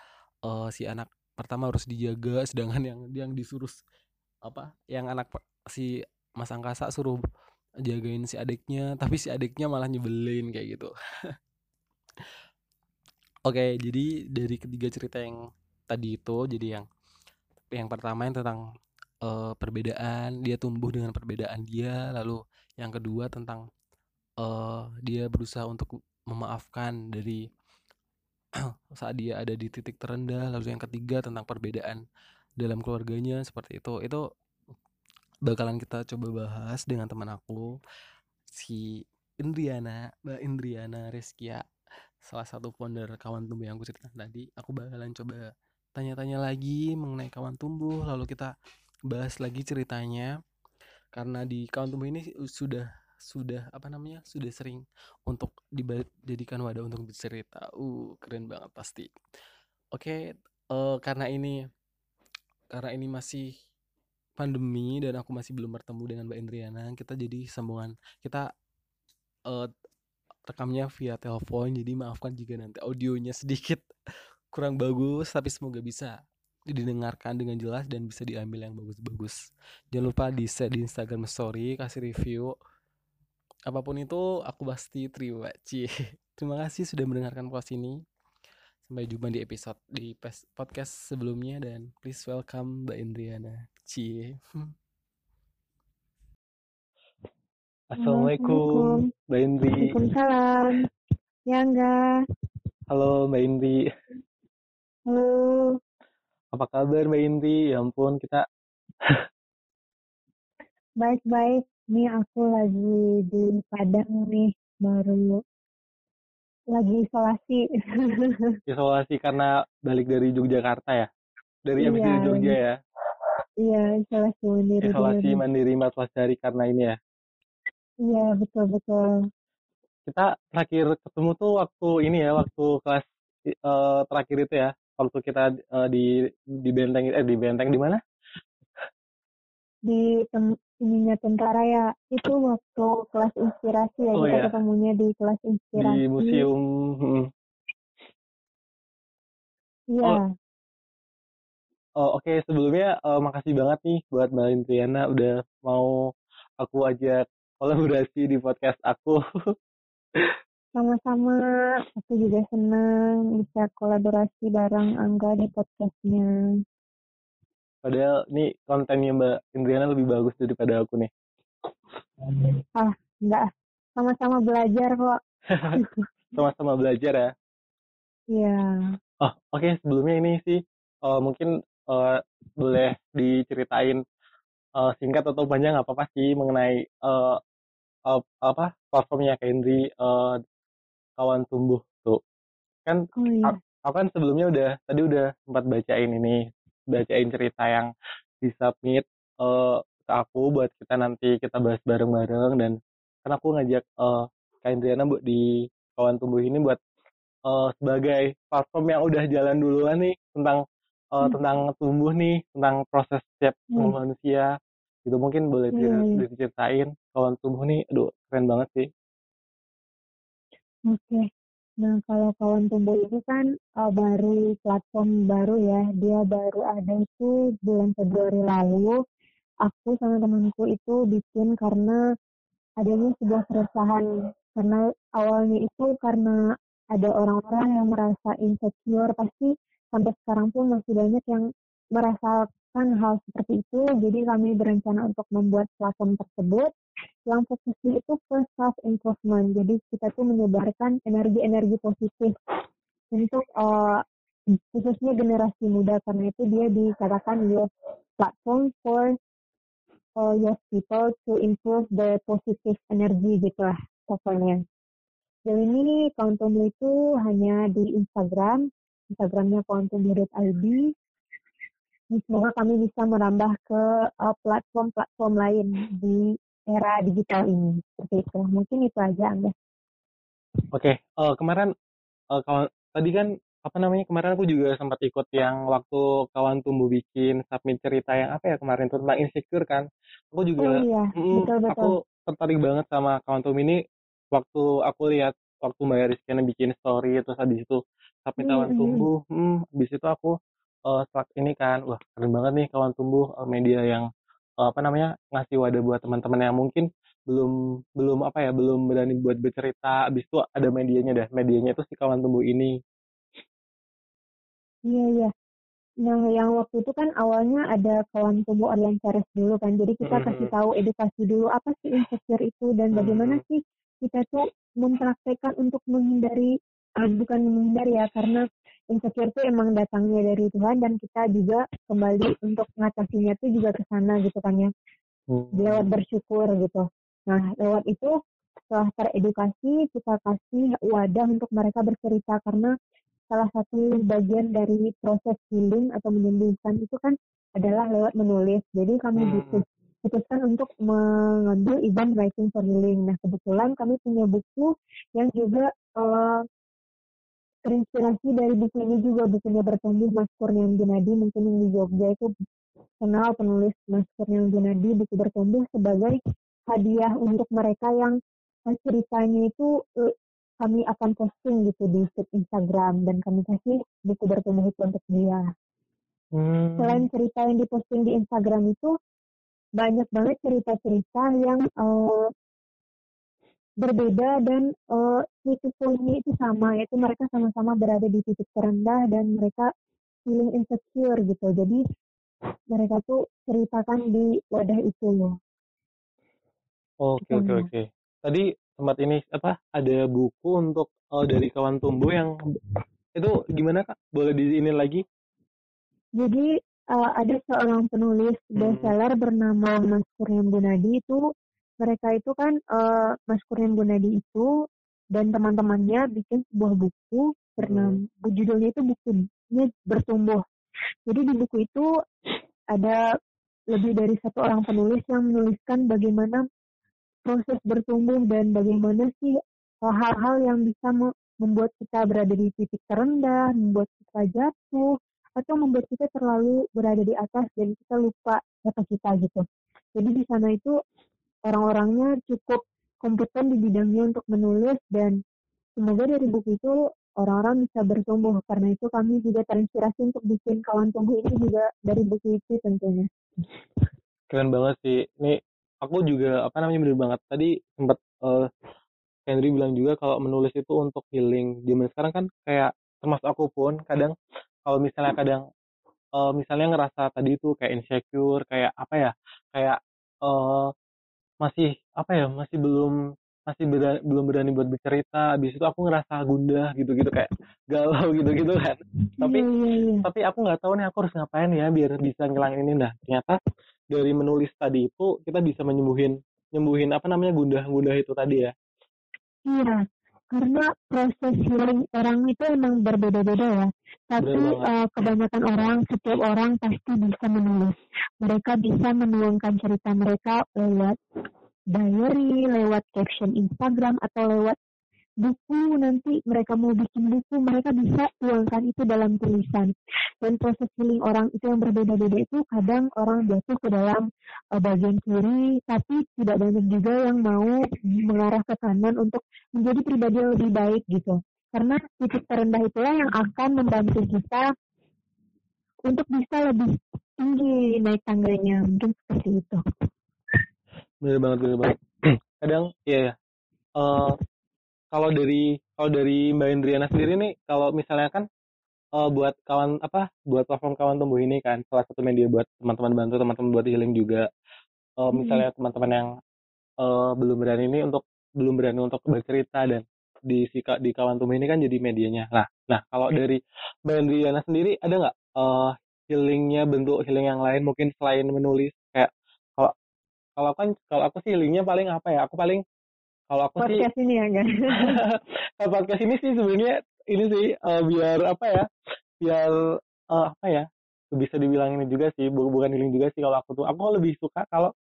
[0.48, 3.70] uh, si anak pertama harus dijaga sedangkan yang yang disuruh
[4.40, 5.28] apa yang anak
[5.68, 6.00] si
[6.32, 7.20] mas angkasa suruh
[7.80, 10.90] jagain si adiknya tapi si adiknya malah nyebelin kayak gitu.
[13.48, 15.54] Oke jadi dari ketiga cerita yang
[15.86, 16.86] tadi itu jadi yang
[17.70, 18.74] yang pertama yang tentang
[19.22, 22.42] uh, perbedaan dia tumbuh dengan perbedaan dia lalu
[22.76, 23.70] yang kedua tentang
[24.40, 27.48] uh, dia berusaha untuk memaafkan dari
[29.00, 32.08] saat dia ada di titik terendah lalu yang ketiga tentang perbedaan
[32.56, 34.00] dalam keluarganya seperti itu.
[34.02, 34.32] Itu
[35.44, 37.80] bakalan kita coba bahas dengan teman aku
[38.46, 39.04] si
[39.36, 41.60] Indriana Mbak Indriana Rizkia
[42.26, 44.50] salah satu founder kawan tumbuh yang aku cerita tadi.
[44.58, 45.54] Aku bakalan coba
[45.94, 48.58] tanya-tanya lagi mengenai kawan tumbuh lalu kita
[49.06, 50.42] bahas lagi ceritanya.
[51.14, 54.84] Karena di kawan tumbuh ini sudah sudah apa namanya sudah sering
[55.24, 57.70] untuk dijadikan wadah untuk bercerita.
[57.78, 59.06] Uh keren banget pasti.
[59.94, 60.34] Oke
[60.74, 61.62] uh, karena ini
[62.66, 63.54] karena ini masih
[64.36, 68.52] pandemi dan aku masih belum bertemu dengan Mbak Indriana, kita jadi sambungan kita
[69.48, 69.68] uh,
[70.46, 71.74] rekamnya via telepon.
[71.74, 73.82] Jadi maafkan jika nanti audionya sedikit
[74.54, 76.22] kurang bagus, tapi semoga bisa
[76.66, 79.54] didengarkan dengan jelas dan bisa diambil yang bagus-bagus.
[79.94, 82.58] Jangan lupa di share di Instagram Story, kasih review.
[83.66, 85.50] Apa pun itu aku pasti terima.
[85.66, 85.90] Cie.
[86.36, 88.04] Terima kasih sudah mendengarkan podcast ini.
[88.86, 90.14] Sampai jumpa di episode di
[90.54, 93.75] podcast sebelumnya dan please welcome Mbak Indriana.
[93.86, 94.34] Cie.
[97.94, 99.70] Assalamualaikum Mbak Indri.
[99.94, 100.90] Waalaikumsalam.
[101.46, 102.26] Ya enggak.
[102.90, 103.94] Halo Mbak Indri.
[105.06, 105.30] Halo.
[106.50, 107.70] Apa kabar Mbak Indri?
[107.70, 108.50] Ya ampun kita
[111.00, 111.70] Baik-baik.
[111.86, 114.50] Nih aku lagi di Padang nih
[114.82, 115.46] baru
[116.66, 117.70] lagi isolasi.
[118.74, 121.08] isolasi karena balik dari Yogyakarta ya?
[121.62, 122.76] Dari iya, di Jogja ya?
[123.56, 124.86] Iya, isolasi mandiri.
[124.92, 125.40] Isolasi dulu.
[125.40, 126.96] mandiri 14 hari karena ini ya?
[127.96, 129.32] Iya, betul-betul.
[130.06, 133.06] Kita terakhir ketemu tuh waktu ini ya, waktu kelas
[133.64, 134.70] uh, terakhir itu ya.
[134.96, 138.00] Waktu kita uh, di di benteng eh di benteng di mana?
[139.84, 144.44] Di tem ininya tentara ya itu waktu kelas inspirasi ya oh, kita ya.
[144.52, 146.62] ketemunya di kelas inspirasi di museum
[149.88, 150.28] iya oh,
[151.96, 152.44] oh oke okay.
[152.46, 156.12] sebelumnya uh, makasih banget nih buat mbak Intriana udah mau
[156.60, 157.26] aku ajak
[157.58, 159.24] kolaborasi di podcast aku
[160.76, 161.36] sama-sama
[161.96, 166.60] aku juga senang bisa kolaborasi bareng Angga di podcastnya
[167.86, 171.12] Padahal ini kontennya Mbak Indriana lebih bagus daripada aku nih.
[172.74, 172.90] Ah,
[173.22, 173.54] enggak.
[173.94, 175.22] Sama-sama belajar kok.
[176.34, 177.30] Sama-sama belajar ya?
[178.26, 178.58] Iya.
[179.22, 179.62] Oh, oke.
[179.62, 179.78] Okay.
[179.86, 180.66] Sebelumnya ini sih,
[181.06, 182.18] uh, mungkin uh,
[182.56, 184.02] boleh diceritain
[184.76, 187.38] uh, singkat atau panjang apa-apa sih mengenai uh,
[188.06, 190.40] uh, apa platformnya Kendri uh,
[191.16, 192.22] kawan tumbuh tuh.
[192.86, 193.58] Kan oh, iya.
[193.82, 196.50] aku kan sebelumnya udah tadi udah sempat bacain ini
[196.86, 197.88] bacain cerita yang
[198.38, 199.06] di submit
[199.42, 202.72] uh, ke aku buat kita nanti kita bahas bareng-bareng dan
[203.26, 204.30] kan aku ngajak uh,
[204.62, 205.66] Kak Indriana buat di
[205.98, 206.78] kawan tumbuh ini buat
[207.42, 210.70] uh, sebagai platform yang udah jalan duluan nih tentang
[211.16, 211.34] uh, hmm.
[211.40, 213.92] tentang tumbuh nih tentang proses setiap hmm.
[213.96, 214.60] manusia
[215.08, 216.20] itu mungkin boleh hmm.
[216.20, 218.88] diceritain kawan tumbuh nih aduh keren banget sih
[220.84, 221.32] oke okay.
[221.76, 225.82] Nah, kalau kawan tumbuh ini kan uh, baru platform baru ya.
[225.92, 229.04] Dia baru ada itu bulan Februari lalu.
[229.60, 232.16] Aku sama temanku itu bikin karena
[232.80, 234.32] adanya sebuah keresahan.
[234.56, 236.56] Karena awalnya itu karena
[236.88, 239.12] ada orang-orang yang merasa insecure.
[239.12, 239.60] Pasti
[239.96, 241.44] sampai sekarang pun masih banyak yang
[241.88, 243.82] merasakan hal seperti itu.
[243.88, 246.76] Jadi kami berencana untuk membuat platform tersebut
[247.24, 249.56] yang fokusnya itu ke self improvement.
[249.56, 252.36] Jadi kita tuh menyebarkan energi-energi positif
[253.16, 254.04] untuk uh,
[254.76, 257.74] khususnya generasi muda karena itu dia dikatakan youth
[258.20, 259.16] platform for
[260.20, 263.80] uh, youth people to improve the positive energy gitu lah.
[264.06, 264.62] pokoknya.
[265.42, 268.70] Sejauh ini tumbuh itu hanya di Instagram,
[269.12, 270.64] Instagramnya kawantumbuh.id.
[272.06, 273.82] Semoga kami bisa merambah ke
[274.14, 276.38] uh, platform-platform lain di
[276.70, 277.82] era digital ini.
[277.98, 278.40] Seperti itu.
[278.46, 279.52] Mungkin itu aja, Angga.
[280.72, 281.74] Oke, uh, kemarin
[282.32, 283.28] uh, kawan tadi kan
[283.66, 288.38] apa namanya kemarin aku juga sempat ikut yang waktu kawan tumbuh bikin submit cerita yang
[288.38, 289.84] apa ya kemarin tuh tentang insecure kan.
[290.30, 291.74] Aku Oh juga iya, mm, betul betul.
[291.74, 291.90] aku
[292.30, 293.78] tertarik banget sama kawan tumbuh ini
[294.30, 297.78] waktu aku lihat waktu Mbak Rizkyana bikin story terus habis itu
[298.34, 298.80] Hmm, kawan hmm, hmm.
[298.80, 300.32] tumbuh, hmm, habis itu aku
[300.88, 301.04] uh,
[301.38, 304.04] ini kan, wah keren banget nih kawan tumbuh uh, media yang
[304.58, 306.86] uh, apa namanya ngasih wadah buat teman-teman yang mungkin
[307.26, 311.82] belum belum apa ya belum berani buat bercerita habis itu ada medianya dah medianya itu
[311.90, 312.82] si kawan tumbuh ini
[314.86, 315.30] Iya, iya.
[315.98, 319.74] Nah, yang waktu itu kan awalnya ada kawan tumbuh online series dulu kan.
[319.82, 323.66] Jadi kita kasih tahu edukasi dulu apa sih insecure itu dan bagaimana sih
[323.98, 326.62] kita tuh mempraktekkan untuk menghindari,
[326.98, 328.48] uh, bukan menghindari ya, karena
[328.86, 333.84] insecure itu emang datangnya dari Tuhan dan kita juga kembali untuk mengatasinya tuh juga ke
[333.90, 334.70] sana gitu kan ya.
[335.30, 336.84] Lewat bersyukur gitu.
[337.26, 338.22] Nah, lewat itu
[338.66, 342.78] setelah teredukasi kita kasih wadah untuk mereka bercerita karena
[343.26, 347.18] salah satu bagian dari proses healing atau menyembuhkan itu kan
[347.58, 348.62] adalah lewat menulis.
[348.74, 349.66] Jadi kami Hmm.
[350.06, 353.10] putuskan untuk mengambil event writing for healing.
[353.10, 354.78] Nah kebetulan kami punya buku
[355.18, 356.46] yang juga uh,
[357.66, 362.26] terinspirasi dari buku ini juga bukunya bertumbuh Mas Kurniawan Junadi mungkin yang di Jogja itu
[363.02, 366.22] kenal penulis Mas Kurniawan Junadi buku bertumbuh sebagai
[366.70, 368.22] hadiah untuk mereka yang
[368.70, 370.14] uh, ceritanya itu uh,
[370.62, 375.42] kami akan posting gitu di feed Instagram dan kami kasih buku bertumbuh itu untuk dia.
[376.30, 376.80] Hmm.
[376.80, 378.96] Selain cerita yang diposting di Instagram itu
[379.76, 382.30] banyak banget cerita-cerita yang uh,
[383.76, 389.36] berbeda dan uh, titik poinnya itu sama yaitu mereka sama-sama berada di titik terendah dan
[389.36, 389.76] mereka
[390.24, 391.48] feeling insecure gitu.
[391.52, 391.80] Jadi
[392.72, 395.36] mereka tuh ceritakan di wadah itu loh.
[396.96, 397.54] Oke oke Gitu.
[397.68, 397.82] oke.
[398.24, 398.44] Tadi
[398.76, 402.40] sempat ini apa ada buku untuk uh, dari kawan tumbuh yang
[403.16, 404.00] itu gimana kak?
[404.12, 405.04] Boleh di ini lagi?
[406.16, 406.56] Jadi
[406.90, 408.56] uh, ada seorang penulis Hmm.
[408.56, 411.36] bestseller bernama Mas Kurniawan Gunadi itu
[411.76, 414.68] mereka itu kan uh, Mas Kurniawan Gunadi itu
[415.12, 420.42] dan teman-temannya bikin sebuah buku bernama judulnya itu bukunya bertumbuh.
[421.08, 421.86] Jadi di buku itu
[422.68, 423.16] ada
[423.66, 426.46] lebih dari satu orang penulis yang menuliskan bagaimana
[427.26, 429.34] proses bertumbuh dan bagaimana sih
[429.82, 434.96] uh, hal-hal yang bisa me- membuat kita berada di titik terendah, membuat kita jatuh,
[435.36, 439.42] atau membuat kita terlalu berada di atas dan kita lupa siapa kita gitu.
[439.92, 440.80] Jadi di sana itu
[441.46, 442.66] orang-orangnya cukup
[442.98, 445.22] kompeten di bidangnya untuk menulis dan
[445.78, 448.42] semoga dari buku itu orang-orang bisa bertumbuh.
[448.50, 453.06] Karena itu kami juga terinspirasi untuk bikin kawan tumbuh ini juga dari buku itu tentunya.
[454.26, 455.00] Keren banget sih.
[455.22, 455.38] Ini
[455.80, 457.20] aku juga apa namanya bener banget.
[457.30, 458.50] Tadi sempat uh,
[459.30, 461.62] Henry bilang juga kalau menulis itu untuk healing.
[461.62, 464.18] Zaman sekarang kan kayak termasuk aku pun kadang
[464.66, 465.42] kalau misalnya kadang
[466.10, 469.12] uh, misalnya ngerasa tadi itu kayak insecure, kayak apa ya?
[469.54, 469.78] Kayak
[470.26, 470.74] uh,
[471.42, 472.26] masih apa ya?
[472.32, 472.94] Masih belum
[473.46, 475.38] masih berani, belum berani buat bercerita.
[475.38, 477.30] Habis itu aku ngerasa gundah gitu-gitu kayak
[477.72, 478.78] galau gitu-gitu kan.
[479.16, 480.00] Tapi Iya, iya, iya.
[480.04, 483.34] tapi aku nggak tahu nih aku harus ngapain ya biar bisa ngilangin ini nah ternyata
[483.86, 486.18] dari menulis tadi itu kita bisa menyembuhin
[486.52, 488.52] nyembuhin apa namanya gundah-gundah itu tadi ya
[489.46, 489.86] Iya,
[490.26, 493.68] karena proses healing orang itu emang berbeda-beda ya.
[494.06, 497.78] Tapi uh, kebanyakan orang, setiap orang pasti bisa menulis.
[498.22, 500.98] Mereka bisa menuangkan cerita mereka lewat
[501.66, 504.58] diary, lewat caption Instagram, atau lewat
[505.16, 509.72] buku nanti mereka mau bikin buku mereka bisa tuangkan itu dalam tulisan.
[510.20, 514.12] Dan proses healing orang itu yang berbeda-beda itu kadang orang jatuh ke dalam
[514.52, 517.48] uh, bagian kiri tapi tidak banyak juga yang mau
[517.84, 519.24] mengarah ke kanan untuk
[519.56, 521.16] menjadi pribadi yang lebih baik gitu.
[521.56, 524.44] Karena titik terendah itulah yang akan membantu kita
[525.88, 526.76] untuk bisa lebih
[527.16, 528.64] tinggi naik tangganya.
[528.68, 529.58] Mungkin seperti itu.
[531.00, 531.80] Bener banget bener banget.
[532.44, 533.14] Kadang iya ya
[533.76, 534.12] Eh,
[534.96, 538.24] kalau dari kalau dari Mbak Indriana sendiri nih kalau misalnya kan
[538.96, 542.94] eh, buat kawan apa buat platform kawan tumbuh ini kan salah satu media buat teman-teman
[542.96, 544.32] bantu teman-teman buat healing juga.
[544.96, 545.12] Hmm.
[545.12, 546.08] misalnya teman-teman yang
[546.80, 549.84] eh, belum berani ini untuk belum berani untuk bercerita dan
[550.24, 552.32] di si di kawan tumbuh ini kan jadi medianya.
[552.32, 553.44] Nah nah kalau dari
[553.84, 555.72] Mbak Indriana sendiri ada nggak eh,
[556.08, 557.68] healingnya bentuk healing yang lain?
[557.68, 559.12] Mungkin selain menulis kayak
[559.60, 559.72] kalau
[560.40, 562.20] kalau kan kalau aku sih healingnya paling apa ya?
[562.32, 562.64] Aku paling
[563.26, 564.48] Kalau aku sih podcast ini ya kan?
[565.58, 566.76] kalau podcast ini sih sebenarnya
[567.10, 568.64] ini sih eh, biar apa ya?
[569.18, 569.52] Biar
[570.14, 570.64] eh, apa ya?
[571.10, 573.66] Bisa dibilang ini juga sih, bu- bukan healing juga sih kalau aku tuh.
[573.66, 574.74] Aku lebih suka kalau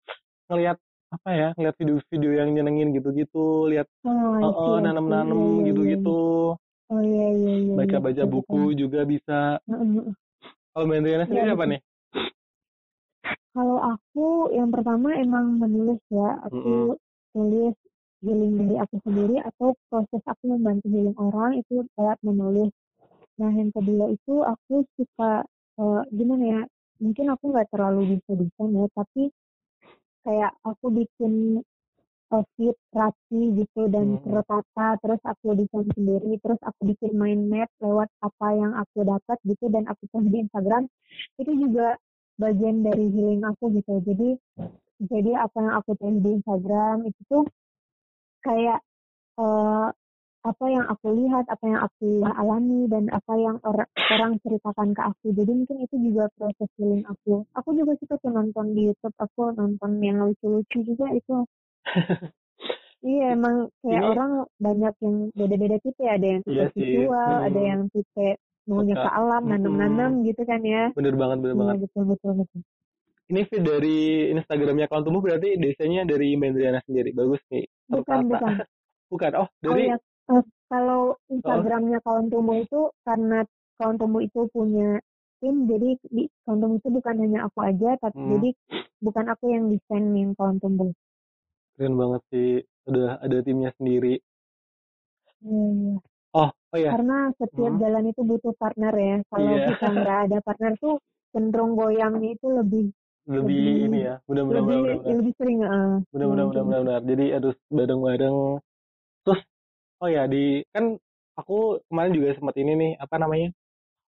[0.51, 0.75] ngelihat
[1.13, 1.49] apa ya?
[1.55, 4.83] Ngelihat video-video yang nyenengin gitu-gitu, lihat Oh, eh, I eh, see, I see.
[4.91, 5.67] nanam-nanam Iya, iya, iya.
[5.71, 6.21] gitu-gitu.
[6.93, 7.75] Oh iya iya iya.
[7.79, 8.81] Baca-baca iya, buku betul.
[8.81, 9.39] juga bisa.
[10.73, 11.81] Kalau Mbak Andriana sendiri Iya, apa nih?
[13.53, 16.41] Kalau aku yang pertama emang menulis ya.
[16.49, 16.83] Aku Mm-mm.
[17.37, 17.77] tulis
[18.23, 22.71] healing dari aku sendiri atau proses aku membantu healing orang itu lewat menulis.
[23.41, 25.43] Nah, yang kedua itu aku suka
[25.83, 26.61] eh, gimana ya?
[27.03, 29.23] Mungkin aku nggak terlalu bisa desain ya, tapi
[30.23, 31.33] kayak aku bikin
[32.33, 34.23] eh, feed rapi gitu dan Hmm.
[34.25, 39.39] tertata, terus aku desain sendiri, terus aku bikin mind map lewat apa yang aku dapat
[39.45, 40.87] gitu dan aku post di Instagram.
[41.37, 41.99] Itu juga
[42.41, 44.01] bagian dari healing aku gitu.
[44.07, 44.31] Jadi
[45.03, 47.45] jadi apa yang aku tulis di Instagram itu tuh
[48.43, 48.79] kayak
[49.39, 49.89] eh,
[50.43, 55.03] apa yang aku lihat, apa yang aku alami dan apa yang or- orang ceritakan ke
[55.07, 55.31] aku.
[55.33, 57.47] Jadi mungkin itu juga proses healing aku.
[57.55, 61.47] Aku juga suka tuh nonton di YouTube, aku nonton yang lucu-lucu juga itu.
[63.03, 66.15] Iya emang kayak Ini- orang banyak yang beda-beda tipe ya.
[66.15, 66.87] Ada yang tipe Iya sih.
[66.87, 67.67] visual, ada Hmm.
[67.67, 68.29] yang tipe
[68.63, 70.27] maunya ke alam, nanam-nanam Mm-mm.
[70.31, 70.95] gitu kan ya.
[70.95, 71.77] Bener banget, bener Iya banget.
[71.83, 72.61] betul betul betul.
[73.27, 73.99] Ini feed dari
[74.31, 77.11] Instagramnya kawan tumbuh berarti desainnya dari Mbak Andriana sendiri.
[77.11, 77.67] Bagus nih.
[77.93, 78.55] Bukan bukan.
[79.13, 79.31] Bukan.
[79.37, 79.97] Oh, Oh dari ya,
[80.33, 81.01] eh, kalau
[81.35, 83.39] Instagramnya kawan tumbuh itu karena
[83.79, 84.89] kawan tumbuh itu punya
[85.41, 88.33] tim, jadi di kawan tumbuh itu bukan hanya aku aja, tapi Hmm.
[88.33, 88.49] jadi
[89.05, 90.91] bukan aku yang desain yang kawan tumbuh.
[91.77, 92.51] keren banget sih.
[92.89, 94.15] Udah ada timnya sendiri.
[95.45, 96.01] Iya.
[96.35, 96.91] Oh, oh ya.
[96.93, 97.83] Karena setiap Hmm.
[97.83, 99.17] jalan itu butuh partner ya.
[99.33, 99.67] Kalau Iya.
[99.69, 100.95] kita nggak ada partner tuh
[101.33, 102.85] cenderung goyangnya itu lebih
[103.23, 104.15] Lebih lebih- ini ya.
[104.25, 105.15] Bener bener lebih bener bener.
[105.17, 105.59] lebih sering.
[105.61, 105.77] Bener
[106.11, 106.65] bener bener mungkin.
[106.65, 107.01] bener bener.
[107.07, 108.37] Jadi harus bareng-bareng.
[109.23, 109.41] Terus
[109.99, 110.85] oh ya di kan
[111.33, 113.49] aku kemarin juga sempat ini nih apa namanya?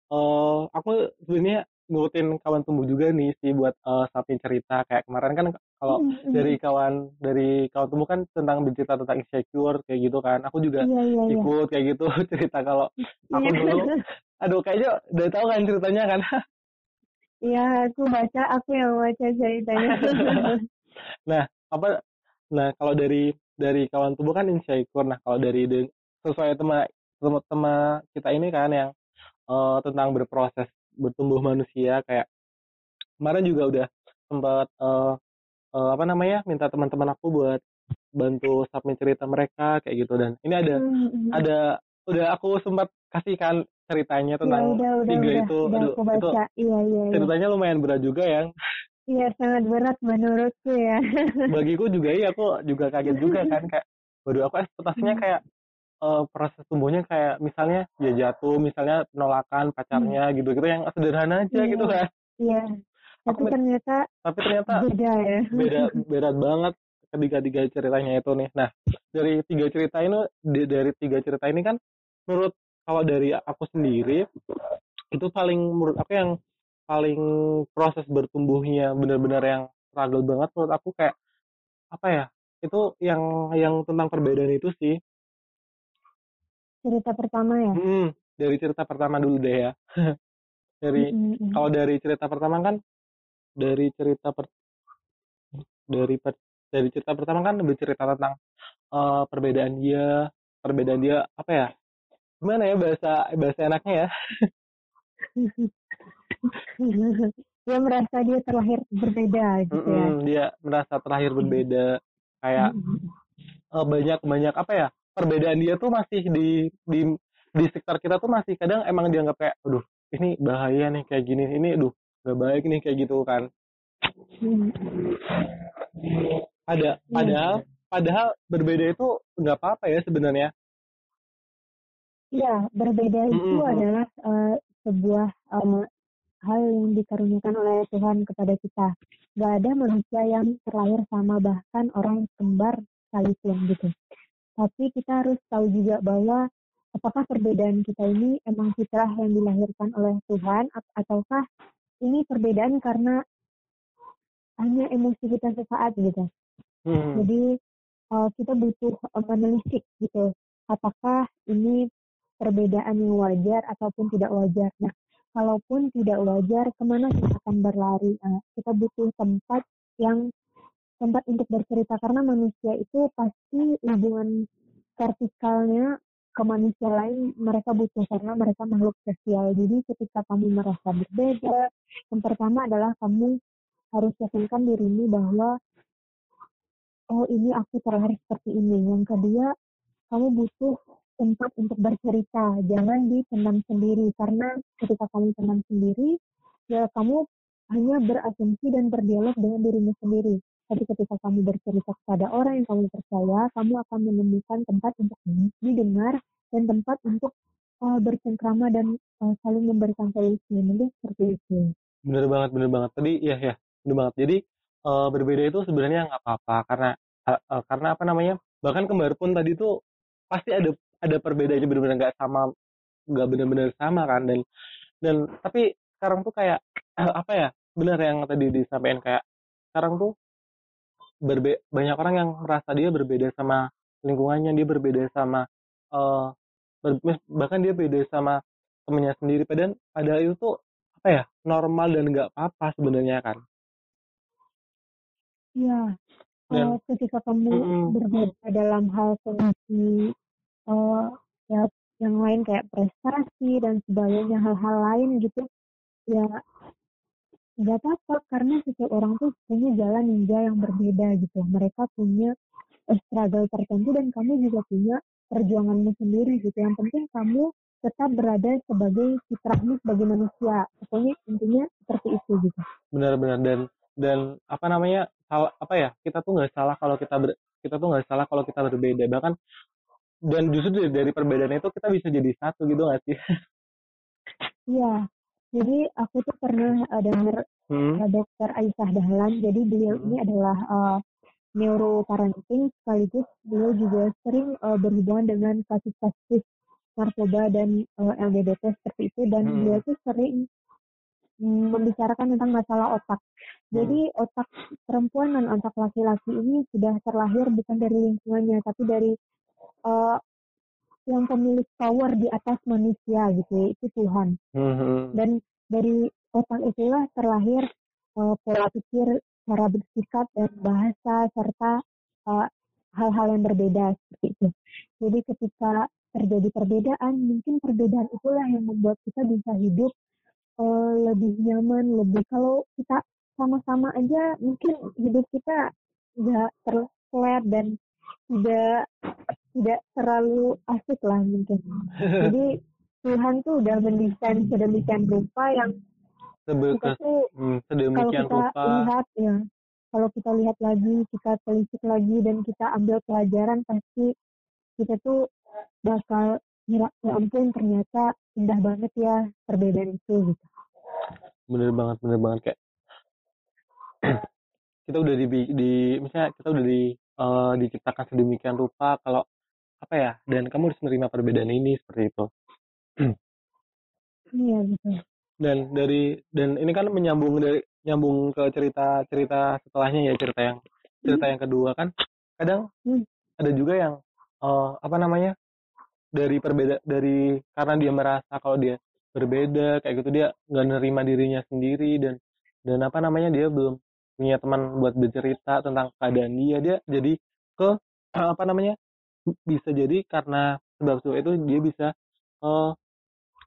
[0.09, 0.91] Eh aku
[1.23, 5.47] sebenarnya ngikutin kawan tumbuh juga nih sih buat eh samping cerita kayak kemarin kan
[5.77, 6.33] kalau Hmm, hmm.
[6.33, 10.41] dari kawan dari kawan tumbuh kan tentang bercerita tentang insecure kayak gitu kan.
[10.43, 11.33] Aku juga Iya iya iya.
[11.35, 12.89] ikut kayak gitu cerita kalau
[13.29, 13.61] aku Iya.
[13.61, 13.79] dulu
[14.39, 16.21] aduh kayaknya udah tahu kan ceritanya kan
[17.43, 19.91] Iya, aku baca, aku yang baca ceritanya.
[21.31, 22.03] nah apa
[22.53, 25.91] nah kalau dari dari kawan tubuh kan insecure nah kalau dari de-
[26.23, 26.87] sesuai tema
[27.49, 28.91] tema, kita ini kan yang
[29.51, 32.27] eh, tentang berproses bertumbuh manusia kayak
[33.19, 33.87] kemarin juga udah
[34.31, 35.13] sempat eh,
[35.75, 37.61] eh, apa namanya minta teman-teman aku buat
[38.13, 41.31] bantu submit cerita mereka kayak gitu dan ini ada Hmm, hmm.
[41.33, 41.59] ada
[42.07, 46.01] udah aku sempat kasihkan ceritanya Ya tentang udah udah tiga udah itu udah aduh aku
[46.03, 46.45] itu baca.
[46.55, 47.13] Iya iya iya.
[47.13, 48.47] ceritanya lumayan berat juga yang
[49.03, 50.99] Iya sangat berat menurutku ya.
[51.49, 53.85] bagiku juga iya aku juga kaget juga kan kayak
[54.23, 55.41] waduh aku ekspektasinya kayak
[56.01, 61.53] eh, proses tumbuhnya kayak misalnya ya jatuh misalnya penolakan pacarnya gitu gitu yang sederhana aja
[61.53, 61.69] Iya.
[61.69, 62.07] gitu kan
[62.39, 62.63] Iya.
[63.23, 65.39] Tapi ternyata tapi ternyata beda ya.
[65.47, 66.75] beda berat banget
[67.13, 68.69] ketiga tiga ceritanya itu nih nah
[69.11, 70.25] dari tiga cerita ini
[70.65, 71.77] dari tiga cerita ini kan
[72.25, 72.55] menurut
[72.87, 74.27] kalau dari aku sendiri
[75.13, 76.31] itu paling menurut aku yang
[76.89, 77.21] paling
[77.77, 81.15] proses bertumbuhnya benar-benar yang struggle banget menurut aku kayak
[81.93, 82.25] apa ya
[82.65, 83.23] itu yang
[83.55, 84.97] yang tentang perbedaan itu sih
[86.83, 87.73] Cerita pertama ya.
[87.79, 89.71] Hmm, dari cerita pertama dulu deh ya
[90.83, 91.51] dari Mm, mm, mm.
[91.55, 92.75] kalau dari cerita pertama kan
[93.55, 94.47] dari cerita per,
[95.87, 96.41] dari per-
[96.73, 98.35] dari cerita pertama kan bercerita tentang
[98.95, 100.29] eh, perbedaan dia
[100.65, 101.67] perbedaan dia apa ya
[102.43, 104.09] gimana ya bahasa bahasa enaknya ya
[107.63, 109.79] dia merasa dia terlahir berbeda gitu ya.
[109.79, 112.03] Mm-mm, dia merasa terlahir berbeda
[112.43, 112.71] kayak
[113.73, 117.01] Mm, banyak banyak apa ya perbedaan dia tuh masih di di
[117.57, 119.81] di sekitar kita tuh masih kadang emang dianggap kayak aduh
[120.13, 121.89] ini bahaya nih kayak gini ini aduh
[122.21, 123.49] gak baik nih kayak gitu kan
[124.45, 124.77] mm.
[126.69, 129.09] ada padahal padahal berbeda itu
[129.41, 130.49] nggak apa-apa ya sebenarnya
[132.33, 133.73] Iya, berbeda itu Mm, mm, mm.
[133.77, 134.57] adalah eh,
[134.89, 135.85] sebuah eh,
[136.43, 138.89] hal yang dikaruniakan oleh Tuhan kepada kita.
[139.37, 143.89] Gak ada manusia yang terlahir sama bahkan orang kembar sekalipun gitu.
[144.57, 146.49] Tapi kita harus tahu juga bahwa
[146.97, 151.45] apakah perbedaan kita ini emang fitrah yang dilahirkan oleh Tuhan at- ataukah
[152.05, 153.25] ini perbedaan karena
[154.61, 156.29] hanya emosi kita sesaat gitu.
[156.85, 157.23] Hmm.
[157.23, 157.57] Jadi
[158.13, 160.37] uh, kita butuh uh, menelisik gitu.
[160.69, 161.89] Apakah ini
[162.43, 164.75] perbedaan yang wajar ataupun tidak wajar.
[164.83, 164.91] Nah,
[165.31, 168.19] kalaupun tidak wajar, ke mana kita akan berlari?
[168.19, 169.63] Nah, kita butuh tempat
[170.03, 170.35] yang
[170.99, 174.51] tempat untuk bercerita karena manusia itu pasti hubungan
[174.99, 176.03] vertikalnya
[176.33, 179.55] ke manusia lain mereka butuh karena mereka makhluk sosial.
[179.55, 181.71] Jadi ketika kamu merasa berbeda,
[182.11, 183.39] yang pertama adalah kamu
[183.93, 185.61] harus yakinkan dirimu bahwa
[187.13, 188.81] oh ini aku terlahir seperti ini.
[188.89, 189.53] Yang kedua,
[190.09, 190.75] kamu butuh
[191.23, 196.19] tempat untuk bercerita, jangan dipendam sendiri karena ketika kamu pendam sendiri,
[196.67, 197.23] ya kamu
[197.71, 200.43] hanya berasumsi dan berdialog dengan dirimu sendiri.
[200.67, 205.19] Tapi ketika kamu bercerita kepada orang yang kamu percaya, kamu akan menemukan tempat untuk
[205.63, 206.15] didengar
[206.51, 207.33] dan tempat untuk
[207.87, 210.59] uh, bercengkrama dan uh, saling memberikan solusi.
[210.59, 211.71] Mungkin seperti itu.
[212.03, 212.91] Bener banget, bener banget.
[212.99, 213.55] Tadi ya ya,
[213.87, 214.15] bener banget.
[214.19, 214.37] Jadi
[214.91, 216.91] uh, berbeda itu sebenarnya nggak apa-apa karena
[217.31, 218.35] uh, karena apa namanya?
[218.63, 219.83] Bahkan kembar pun tadi tuh
[220.27, 222.49] pasti ada ada perbedaannya benar-benar nggak sama
[223.11, 224.39] nggak benar-benar sama kan dan
[225.03, 226.63] dan tapi sekarang tuh kayak
[226.95, 229.23] apa ya benar yang tadi disampaikan kayak
[229.73, 230.13] sekarang tuh
[231.19, 233.71] berbe banyak orang yang merasa dia berbeda sama
[234.03, 235.47] lingkungannya dia berbeda sama
[235.95, 236.35] uh,
[236.83, 236.99] ber
[237.31, 238.43] bahkan dia beda sama
[238.87, 240.55] temennya sendiri padahal padahal itu tuh
[241.03, 243.39] apa ya normal dan nggak apa-apa sebenarnya kan
[245.53, 246.01] Iya,
[246.49, 247.85] uh, ketika kamu mm -mm.
[247.93, 250.17] berbeda dalam hal kondisi
[250.69, 251.13] uh,
[251.51, 251.67] ya
[252.03, 255.47] yang lain kayak prestasi dan sebagainya hal-hal lain gitu
[256.11, 256.27] ya
[257.63, 261.45] nggak apa-apa karena setiap orang tuh punya jalan ninja yang berbeda gitu.
[261.45, 262.33] Mereka punya
[262.89, 264.97] uh, struggle tertentu dan kamu juga punya
[265.29, 266.57] perjuanganmu sendiri gitu.
[266.57, 270.65] Yang penting kamu tetap berada sebagai citramu sebagai manusia.
[270.81, 272.61] Pokoknya intinya seperti itu gitu.
[272.89, 273.61] Benar-benar dan
[273.93, 277.89] dan apa namanya salah apa ya kita tuh nggak salah kalau kita ber, kita tuh
[277.93, 279.05] nggak salah kalau kita berbeda.
[279.13, 279.33] Bahkan
[280.23, 283.19] dan justru dari, perbedaan itu kita bisa jadi satu gitu nggak sih
[284.79, 285.11] iya
[285.53, 288.01] jadi aku tuh pernah uh, dengar hmm.
[288.01, 289.33] uh, dokter Aisyah Dahlan.
[289.45, 290.05] Jadi beliau hmm.
[290.09, 290.99] ini adalah uh,
[291.53, 296.41] neuroparenting sekaligus beliau juga sering uh, berhubungan dengan kasus-kasus
[296.97, 299.53] narkoba dan uh, LGBT seperti itu dan hmm.
[299.61, 300.49] beliau tuh sering
[301.37, 303.21] mm, membicarakan tentang masalah otak.
[303.69, 304.23] Jadi hmm.
[304.25, 304.49] otak
[304.89, 309.13] perempuan dan otak laki-laki ini sudah terlahir bukan dari lingkungannya tapi dari
[309.85, 310.19] uh,
[311.07, 315.01] yang pemilik power di atas manusia gitu ya itu Tuhan mm-hmm.
[315.19, 315.31] dan
[315.67, 317.65] dari otak itulah terlahir
[318.15, 321.73] uh, pola pikir cara bersikap dan bahasa serta
[322.31, 322.47] uh,
[322.95, 324.49] hal-hal yang berbeda seperti itu
[325.03, 325.73] jadi ketika
[326.13, 329.91] terjadi perbedaan mungkin perbedaan itulah yang membuat kita bisa hidup
[330.63, 333.03] uh, lebih nyaman lebih kalau kita
[333.35, 335.73] sama-sama aja mungkin hidup kita
[336.15, 337.67] nggak terflat dan
[338.29, 338.87] tidak
[339.53, 341.61] tidak terlalu asik lah mungkin.
[342.29, 342.47] Jadi
[343.03, 345.71] Tuhan tuh udah mendesain sedemikian rupa yang
[346.43, 348.63] Sebe kita tuh hmm, kalau kita rupa.
[348.67, 349.35] lihat ya
[349.95, 354.15] kalau kita lihat lagi kita telisik lagi dan kita ambil pelajaran pasti
[354.75, 355.31] kita tuh
[355.87, 360.45] bakal ngira ya ampun ternyata indah banget ya perbedaan itu gitu.
[361.47, 362.59] Bener banget bener banget kayak
[364.87, 366.83] kita udah di, di misalnya kita udah di
[367.23, 369.23] uh, diciptakan sedemikian rupa kalau
[369.83, 372.25] apa ya dan kamu harus menerima perbedaan ini seperti itu.
[374.33, 374.97] Iya betul.
[375.37, 380.59] Dan dari dan ini kan menyambung dari nyambung ke cerita cerita setelahnya ya cerita yang
[381.05, 381.93] cerita yang kedua kan.
[382.41, 383.05] Kadang hmm.
[383.37, 383.95] ada juga yang
[384.41, 385.37] uh, apa namanya
[386.09, 388.81] dari perbeda dari karena dia merasa kalau dia
[389.13, 392.15] berbeda kayak gitu dia nggak nerima dirinya sendiri dan
[392.65, 393.77] dan apa namanya dia belum
[394.17, 397.13] punya teman buat bercerita tentang keadaan dia dia jadi
[397.57, 397.69] ke
[398.33, 398.77] apa namanya
[399.47, 401.87] bisa jadi karena sebab itu dia bisa
[402.43, 402.75] uh,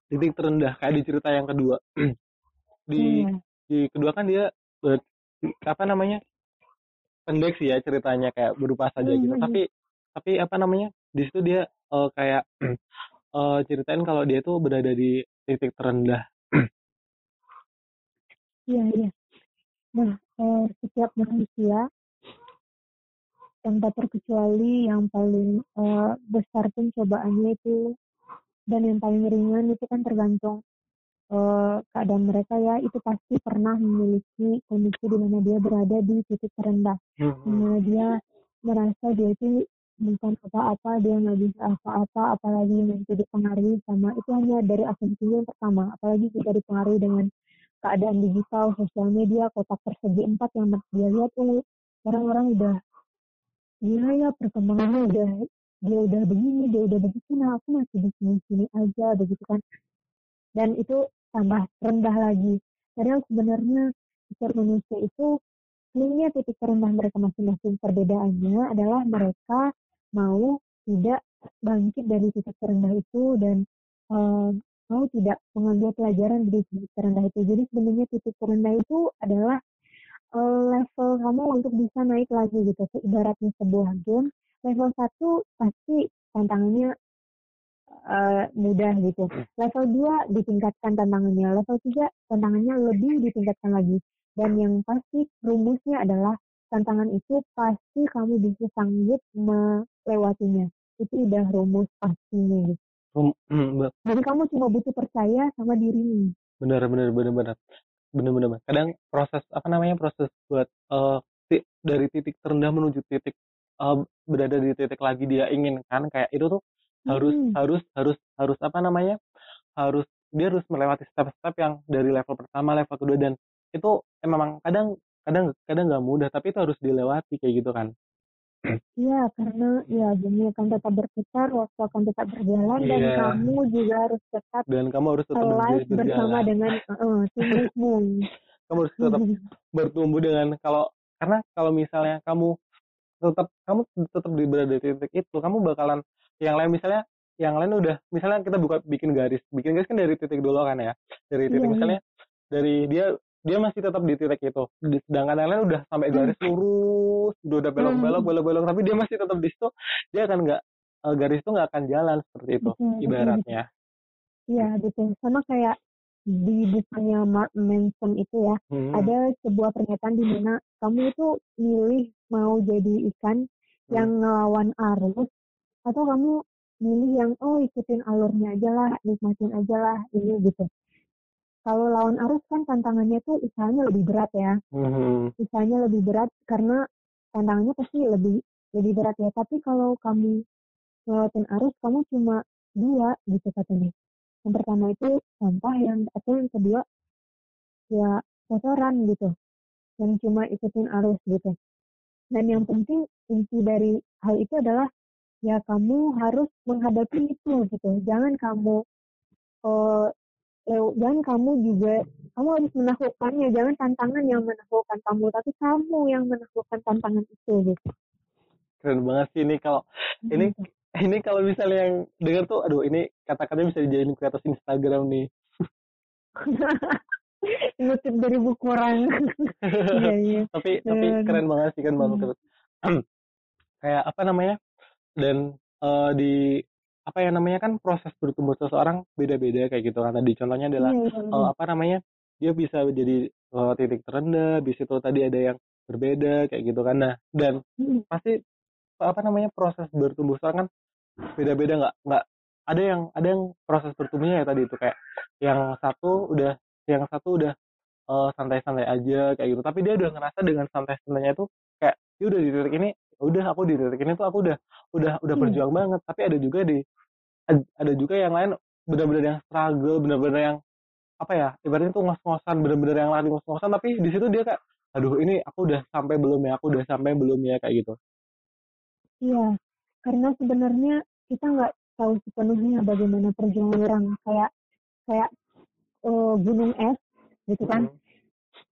[0.08, 1.76] titik terendah kayak di cerita yang kedua
[2.92, 3.38] di hmm.
[3.68, 4.48] di kedua kan dia
[4.80, 5.02] ber,
[5.66, 6.22] apa namanya
[7.26, 9.22] pendek sih ya ceritanya kayak berupa saja hmm.
[9.26, 9.62] gitu hmm, tapi
[10.16, 12.48] tapi apa namanya di situ dia uh, kayak
[13.36, 16.24] uh, ceritain kalau dia tuh berada di titik terendah
[18.70, 19.10] iya iya
[19.96, 21.88] nah eh, setiap manusia
[23.66, 27.98] tanpa terkecuali yang paling uh, besar pencobaannya itu
[28.70, 30.62] dan yang paling ringan itu kan tergantung
[31.34, 36.54] uh, keadaan mereka ya itu pasti pernah memiliki kondisi di mana dia berada di titik
[36.54, 37.42] terendah hmm.
[37.42, 38.08] di mana dia
[38.62, 44.58] merasa dia itu bukan apa-apa dia nggak bisa apa-apa apalagi nanti dipengaruhi sama itu hanya
[44.62, 47.26] dari asumsinya yang pertama apalagi jika dipengaruhi dengan
[47.80, 51.64] keadaan digital sosial media kotak persegi empat yang dia lihat tuh
[52.04, 52.76] orang-orang udah
[53.84, 55.30] iya ya perkembangannya udah
[55.86, 59.60] dia udah begini dia udah begitu nah aku masih di sini sini aja begitu kan.
[60.56, 62.56] Dan itu tambah rendah lagi.
[62.96, 63.92] Padahal sebenarnya
[64.32, 65.28] setiap manusia itu
[65.92, 67.76] sebenarnya titik terendah mereka masing-masing.
[67.84, 69.76] Perbedaannya adalah mereka
[70.16, 71.20] mau tidak
[71.60, 73.68] bangkit dari titik terendah itu dan
[74.16, 74.56] uh,
[74.88, 77.40] mau tidak mengambil pelajaran di titik terendah itu.
[77.44, 79.58] Jadi sebenarnya titik terendah itu adalah
[80.44, 82.84] level kamu untuk bisa naik lagi gitu.
[83.04, 84.28] Ibaratnya sebuah game,
[84.68, 86.96] level satu pasti tantangannya
[88.08, 89.26] uh, mudah gitu.
[89.56, 89.84] Level
[90.30, 93.98] 2 ditingkatkan tantangannya, level 3 tantangannya lebih ditingkatkan lagi.
[94.36, 96.36] Dan yang pasti rumusnya adalah
[96.68, 100.68] tantangan itu pasti kamu bisa sanggup melewatinya.
[101.00, 102.84] Itu udah rumus pastinya gitu.
[103.16, 106.36] Hmm, Jadi kamu cuma butuh percaya sama dirimu.
[106.60, 107.56] benar benar benar benar.
[108.16, 108.64] Benar.
[108.64, 111.20] Kadang proses apa namanya proses buat uh,
[111.86, 113.38] dari titik terendah menuju titik
[113.78, 116.62] uh, berada di titik lagi dia inginkan kayak itu tuh
[117.06, 117.54] harus Hmm.
[117.54, 119.22] harus harus harus apa namanya
[119.78, 123.34] harus dia harus melewati step-step yang dari level pertama level kedua dan
[123.70, 127.94] itu memang kadang kadang kadang nggak mudah tapi itu harus dilewati kayak gitu kan
[128.96, 133.16] Iya, karena ya dunia akan tetap berputar, waktu akan tetap berjalan dan Iya.
[133.20, 137.94] kamu juga harus tetap dan kamu harus tetap alive bersama dengan uh, tubuhmu.
[138.68, 139.22] kamu harus tetap
[139.78, 140.90] bertumbuh dengan kalau
[141.20, 142.56] karena kalau misalnya kamu
[143.20, 146.00] tetap kamu tetap di berada di titik itu kamu bakalan
[146.44, 147.02] yang lain misalnya
[147.36, 150.80] yang lain udah misalnya kita buka bikin garis bikin garis kan dari titik dulu kan
[150.80, 150.94] ya
[151.32, 152.00] dari titik Iya, misalnya
[152.52, 154.64] dari dia dia masih tetap di titik itu
[155.06, 156.18] sedangkan yang lain udah sampai Hmm.
[156.18, 158.28] garis lurus udah udah belok belok Hmm.
[158.28, 159.68] belok belok tapi dia masih tetap di situ
[160.10, 160.62] dia akan nggak
[161.06, 163.64] eh, garis itu nggak akan jalan seperti itu Betul, ibaratnya
[164.46, 165.18] Iya, betul.
[165.26, 165.82] Sama kayak
[166.22, 168.94] di bukunya Mark Manson itu ya, Hmm.
[168.94, 171.28] ada sebuah pernyataan di mana kamu itu
[171.58, 173.50] milih mau jadi ikan
[173.90, 175.30] yang ngelawan arus
[175.82, 176.32] atau kamu
[176.82, 180.66] milih yang oh ikutin alurnya aja lah, nikmatin aja lah ini gitu.
[181.66, 184.62] Kalau lawan arus kan tantangannya tuh usahanya lebih berat ya.
[184.70, 185.34] Hmm.
[185.34, 186.86] Usahanya lebih berat karena
[187.34, 188.38] tantangannya pasti lebih
[188.78, 189.34] lebih berat ya.
[189.34, 190.46] Tapi kalau kamu
[191.10, 192.46] ngelawatin arus, kamu cuma
[192.78, 193.90] dua gitu katanya.
[194.46, 195.10] Yang pertama itu
[195.42, 196.80] sampah, yang atau yang kedua
[197.90, 199.34] ya kotoran gitu.
[199.98, 201.58] Yang cuma ikutin arus gitu.
[202.30, 204.86] Dan yang penting inti dari hal itu adalah
[205.42, 207.90] ya kamu harus menghadapi itu gitu.
[208.06, 208.86] Jangan kamu
[209.66, 210.08] eh,
[210.66, 211.94] lew- jangan kamu juga
[212.32, 213.48] kamu harus menaklukkannya.
[213.50, 217.90] Jangan tantangan yang menaklukkan kamu, tapi kamu yang menaklukkan tantangan itu gitu.
[218.78, 219.82] keren banget sih ini kalau
[220.24, 220.54] ini
[220.96, 225.26] ini kalau misalnya yang dengar tuh aduh ini kata-katanya bisa dijadiin kreator Instagram nih
[227.78, 228.98] Ngutip dari buku orang.
[229.66, 230.42] Iya, iya.
[230.50, 232.12] tapi tapi Dan- keren banget sih kan bang
[232.82, 233.02] Hmm.
[233.80, 234.56] Kayak apa namanya
[235.16, 235.38] dan
[235.80, 236.34] eh, di
[237.06, 240.14] apa ya namanya kan proses bertumbuh seseorang beda-beda kayak gitu kan.
[240.18, 241.98] Tadi contohnya adalah iya, eh, apa namanya
[242.42, 246.96] dia bisa jadi eh, titik terendah di situ tadi ada yang berbeda kayak gitu kan.
[246.98, 248.02] Nah dan Hmm.
[248.10, 248.42] pasti
[248.98, 250.68] apa namanya proses bertumbuh seseorang kan
[251.38, 252.24] beda-beda nggak nggak
[252.66, 254.98] ada yang ada yang proses bertumbuhnya ya tadi itu kayak
[255.40, 256.58] yang satu udah
[256.90, 257.54] yang satu udah
[258.10, 259.62] eh, santai-santai aja kayak gitu.
[259.62, 261.46] Tapi dia udah ngerasa dengan santai-santainya itu
[261.78, 262.90] kayak dia udah di titik ini
[263.22, 264.58] udah aku di titik ini tuh aku udah
[264.96, 265.44] udah udah Hmm.
[265.48, 266.00] berjuang banget.
[266.08, 266.78] Tapi ada juga di
[267.50, 268.50] ad- ada juga yang lain
[268.90, 270.58] benar-benar yang struggle benar-benar yang
[271.22, 274.62] apa ya ibaratnya tuh ngos-ngosan benar-benar yang lari ngos-ngosan tapi di situ dia kayak
[274.96, 276.52] aduh ini aku udah sampai belum ya?
[276.60, 277.56] Aku udah sampai belum ya?
[277.64, 277.94] Kayak gitu.
[279.24, 279.58] Iya,
[280.06, 280.96] karena sebenarnya
[281.32, 284.06] kita nggak tahu sepenuhnya bagaimana perjuangan orang.
[284.26, 284.50] Kayak
[285.08, 285.30] kayak
[286.08, 286.98] eh, gunung es
[287.50, 287.84] gitu kan?
[287.90, 288.00] Hmm.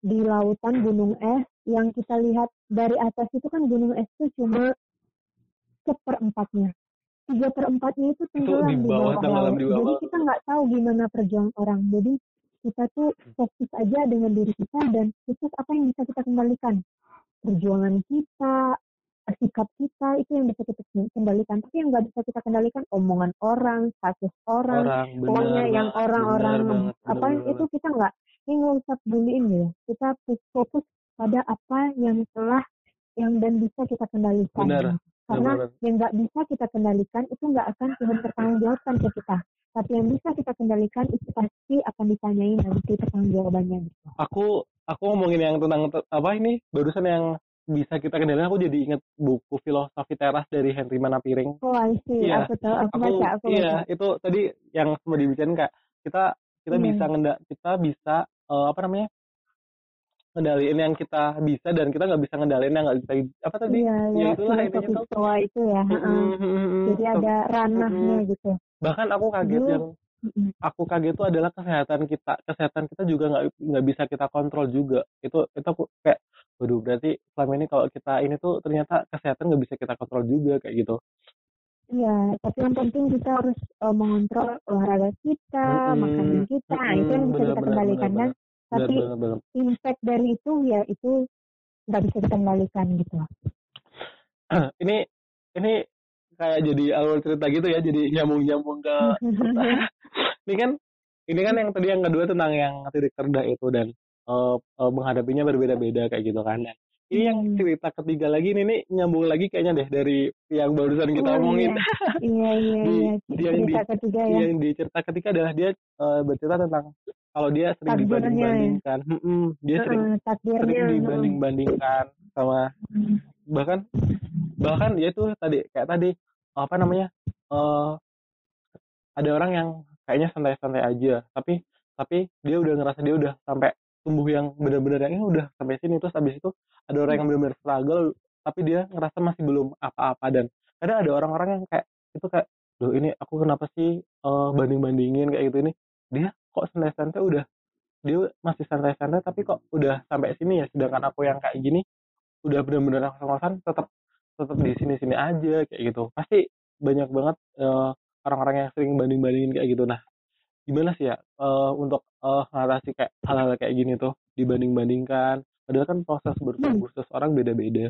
[0.03, 4.73] di lautan gunung es yang kita lihat dari atas itu kan gunung es itu cuma
[5.85, 6.73] seperempatnya.
[7.23, 9.55] Tiga perempatnya itu tenggelam di di bawah, laut.
[9.55, 9.77] di bawah.
[9.79, 11.79] jadi kita nggak tahu gimana perjuangan orang.
[11.93, 12.13] Jadi
[12.65, 16.75] kita tuh fokus aja dengan diri kita dan fokus apa yang bisa kita kendalikan
[17.43, 18.55] perjuangan kita
[19.39, 20.83] sikap kita itu yang bisa kita
[21.15, 24.83] kendalikan tapi yang nggak bisa kita kendalikan omongan orang status orang,
[25.15, 28.13] pokoknya yang orang-orang apa benar itu kita nggak
[28.43, 29.67] ini nggak usah peduliin ya.
[29.87, 30.07] Kita
[30.51, 30.83] fokus
[31.13, 32.63] pada apa yang telah
[33.13, 34.65] yang dan bisa kita kendalikan.
[34.65, 34.85] Benar,
[35.23, 35.69] karena benar.
[35.79, 39.37] yang nggak bisa kita kendalikan itu nggak akan Tuhan pertanggungjawabkan ke kita.
[39.73, 43.77] Tapi yang bisa kita kendalikan itu pasti akan ditanyain nanti pertanggungjawabannya.
[43.83, 43.97] Gitu.
[44.15, 44.45] aku
[44.85, 46.61] aku ngomongin yang tentang te- apa ini?
[46.69, 47.25] Barusan yang
[47.63, 51.57] bisa kita kendalikan aku jadi inget buku filosofi teras dari Henry Manapiring.
[51.63, 52.27] Oh I see.
[52.27, 53.87] Iya, aku tahu aku, aku baca aku iya baca.
[53.87, 54.41] itu tadi
[54.73, 55.71] yang semua dibicarain kak.
[56.03, 56.23] Kita
[56.63, 56.83] kita Iya.
[56.83, 59.07] bisa ngenda kita bisa eh, apa namanya
[60.33, 63.13] ngendaliin yang kita bisa dan kita nggak bisa ngendaliin yang nggak bisa
[63.45, 63.77] apa tadi?
[63.79, 66.01] Iya ya ya itulah intinya stoa itu ya heeh.
[66.03, 68.49] Mm-mm, mm-mm, jadi ada ranahnya gitu.
[68.81, 69.83] Bahkan aku kaget Dulu- yang
[70.63, 74.99] aku kaget itu adalah kesehatan kita kesehatan kita juga nggak nggak bisa kita kontrol juga.
[75.21, 76.19] Itu itu aku kayak
[76.59, 80.53] waduh berarti selama ini kalau kita ini tuh ternyata kesehatan nggak bisa kita kontrol juga
[80.63, 80.95] kayak gitu.
[81.93, 87.11] Iya, tapi yang penting kita harus uh, mengontrol olahraga kita, makanan Mm-mm, kita, nah, itu
[87.13, 88.29] yang bisa benar kita kendalikan kan.
[88.73, 91.11] Benar Tapi benar benar impact dari itu ya itu
[91.85, 93.15] nggak bisa kita kendalikan gitu.
[94.83, 94.95] ini
[95.53, 95.73] ini
[96.33, 98.97] kayak jadi awal cerita gitu ya jadi nyambung nyambung ke
[100.49, 100.69] ini kan
[101.23, 103.87] ini kan yang tadi yang kedua tentang yang titik terendah itu dan
[104.27, 106.75] uh, uh, menghadapinya berbeda-beda kayak gitu kan dan
[107.13, 107.53] ini yang Hmm.
[107.53, 110.19] cerita ketiga lagi ini nih nyambung lagi kayaknya deh dari
[110.49, 111.77] yang barusan kita Oh, omongin
[112.17, 112.95] Iya, iya, di
[113.37, 113.51] iya.
[113.53, 114.37] yang di Cerita ketiga ya.
[114.41, 115.69] yang di cerita ketiga adalah dia
[116.01, 116.83] uh, bercerita tentang
[117.33, 118.19] kalau dia sering Takdirnya ya.
[118.21, 120.61] dibanding-bandingkan Mm-mm, dia sering takdirnya.
[120.63, 122.59] sering dibanding-bandingkan sama
[122.89, 123.17] Hmm.
[123.43, 123.79] bahkan
[124.57, 126.09] bahkan ya itu tadi kayak tadi
[126.53, 127.07] apa namanya
[127.51, 127.91] eh
[129.13, 129.67] ada orang yang
[130.05, 131.61] kayaknya santai-santai aja tapi
[131.93, 133.69] tapi dia udah ngerasa dia udah sampai
[134.01, 136.49] tumbuh yang benar-benar yang ini udah sampai sini terus habis itu
[136.85, 138.03] ada orang yang benar-benar struggle
[138.43, 140.45] tapi dia ngerasa masih belum apa-apa dan
[140.81, 142.47] kadang ada orang-orang yang kayak itu kayak
[142.81, 145.71] loh ini aku kenapa sih eh, banding-bandingin kayak gitu ini
[146.09, 147.43] dia kok santai-santai udah
[148.03, 150.65] dia masih santai-santai tapi kok udah sampai sini ya?
[150.69, 151.81] Sedangkan aku yang kayak gini
[152.43, 153.87] udah benar-benar ngos-ngosan tetap
[154.35, 156.11] tetap di sini-sini aja kayak gitu.
[156.11, 156.45] Pasti
[156.83, 157.89] banyak banget eh,
[158.27, 159.83] orang-orang yang sering banding-bandingin kayak gitu.
[159.87, 159.99] Nah
[160.67, 164.13] gimana sih ya eh, untuk eh, ngatasi kayak hal-hal kayak gini tuh?
[164.35, 165.41] Dibanding-bandingkan.
[165.63, 167.87] Padahal kan proses bertumbuh seseorang beda-beda.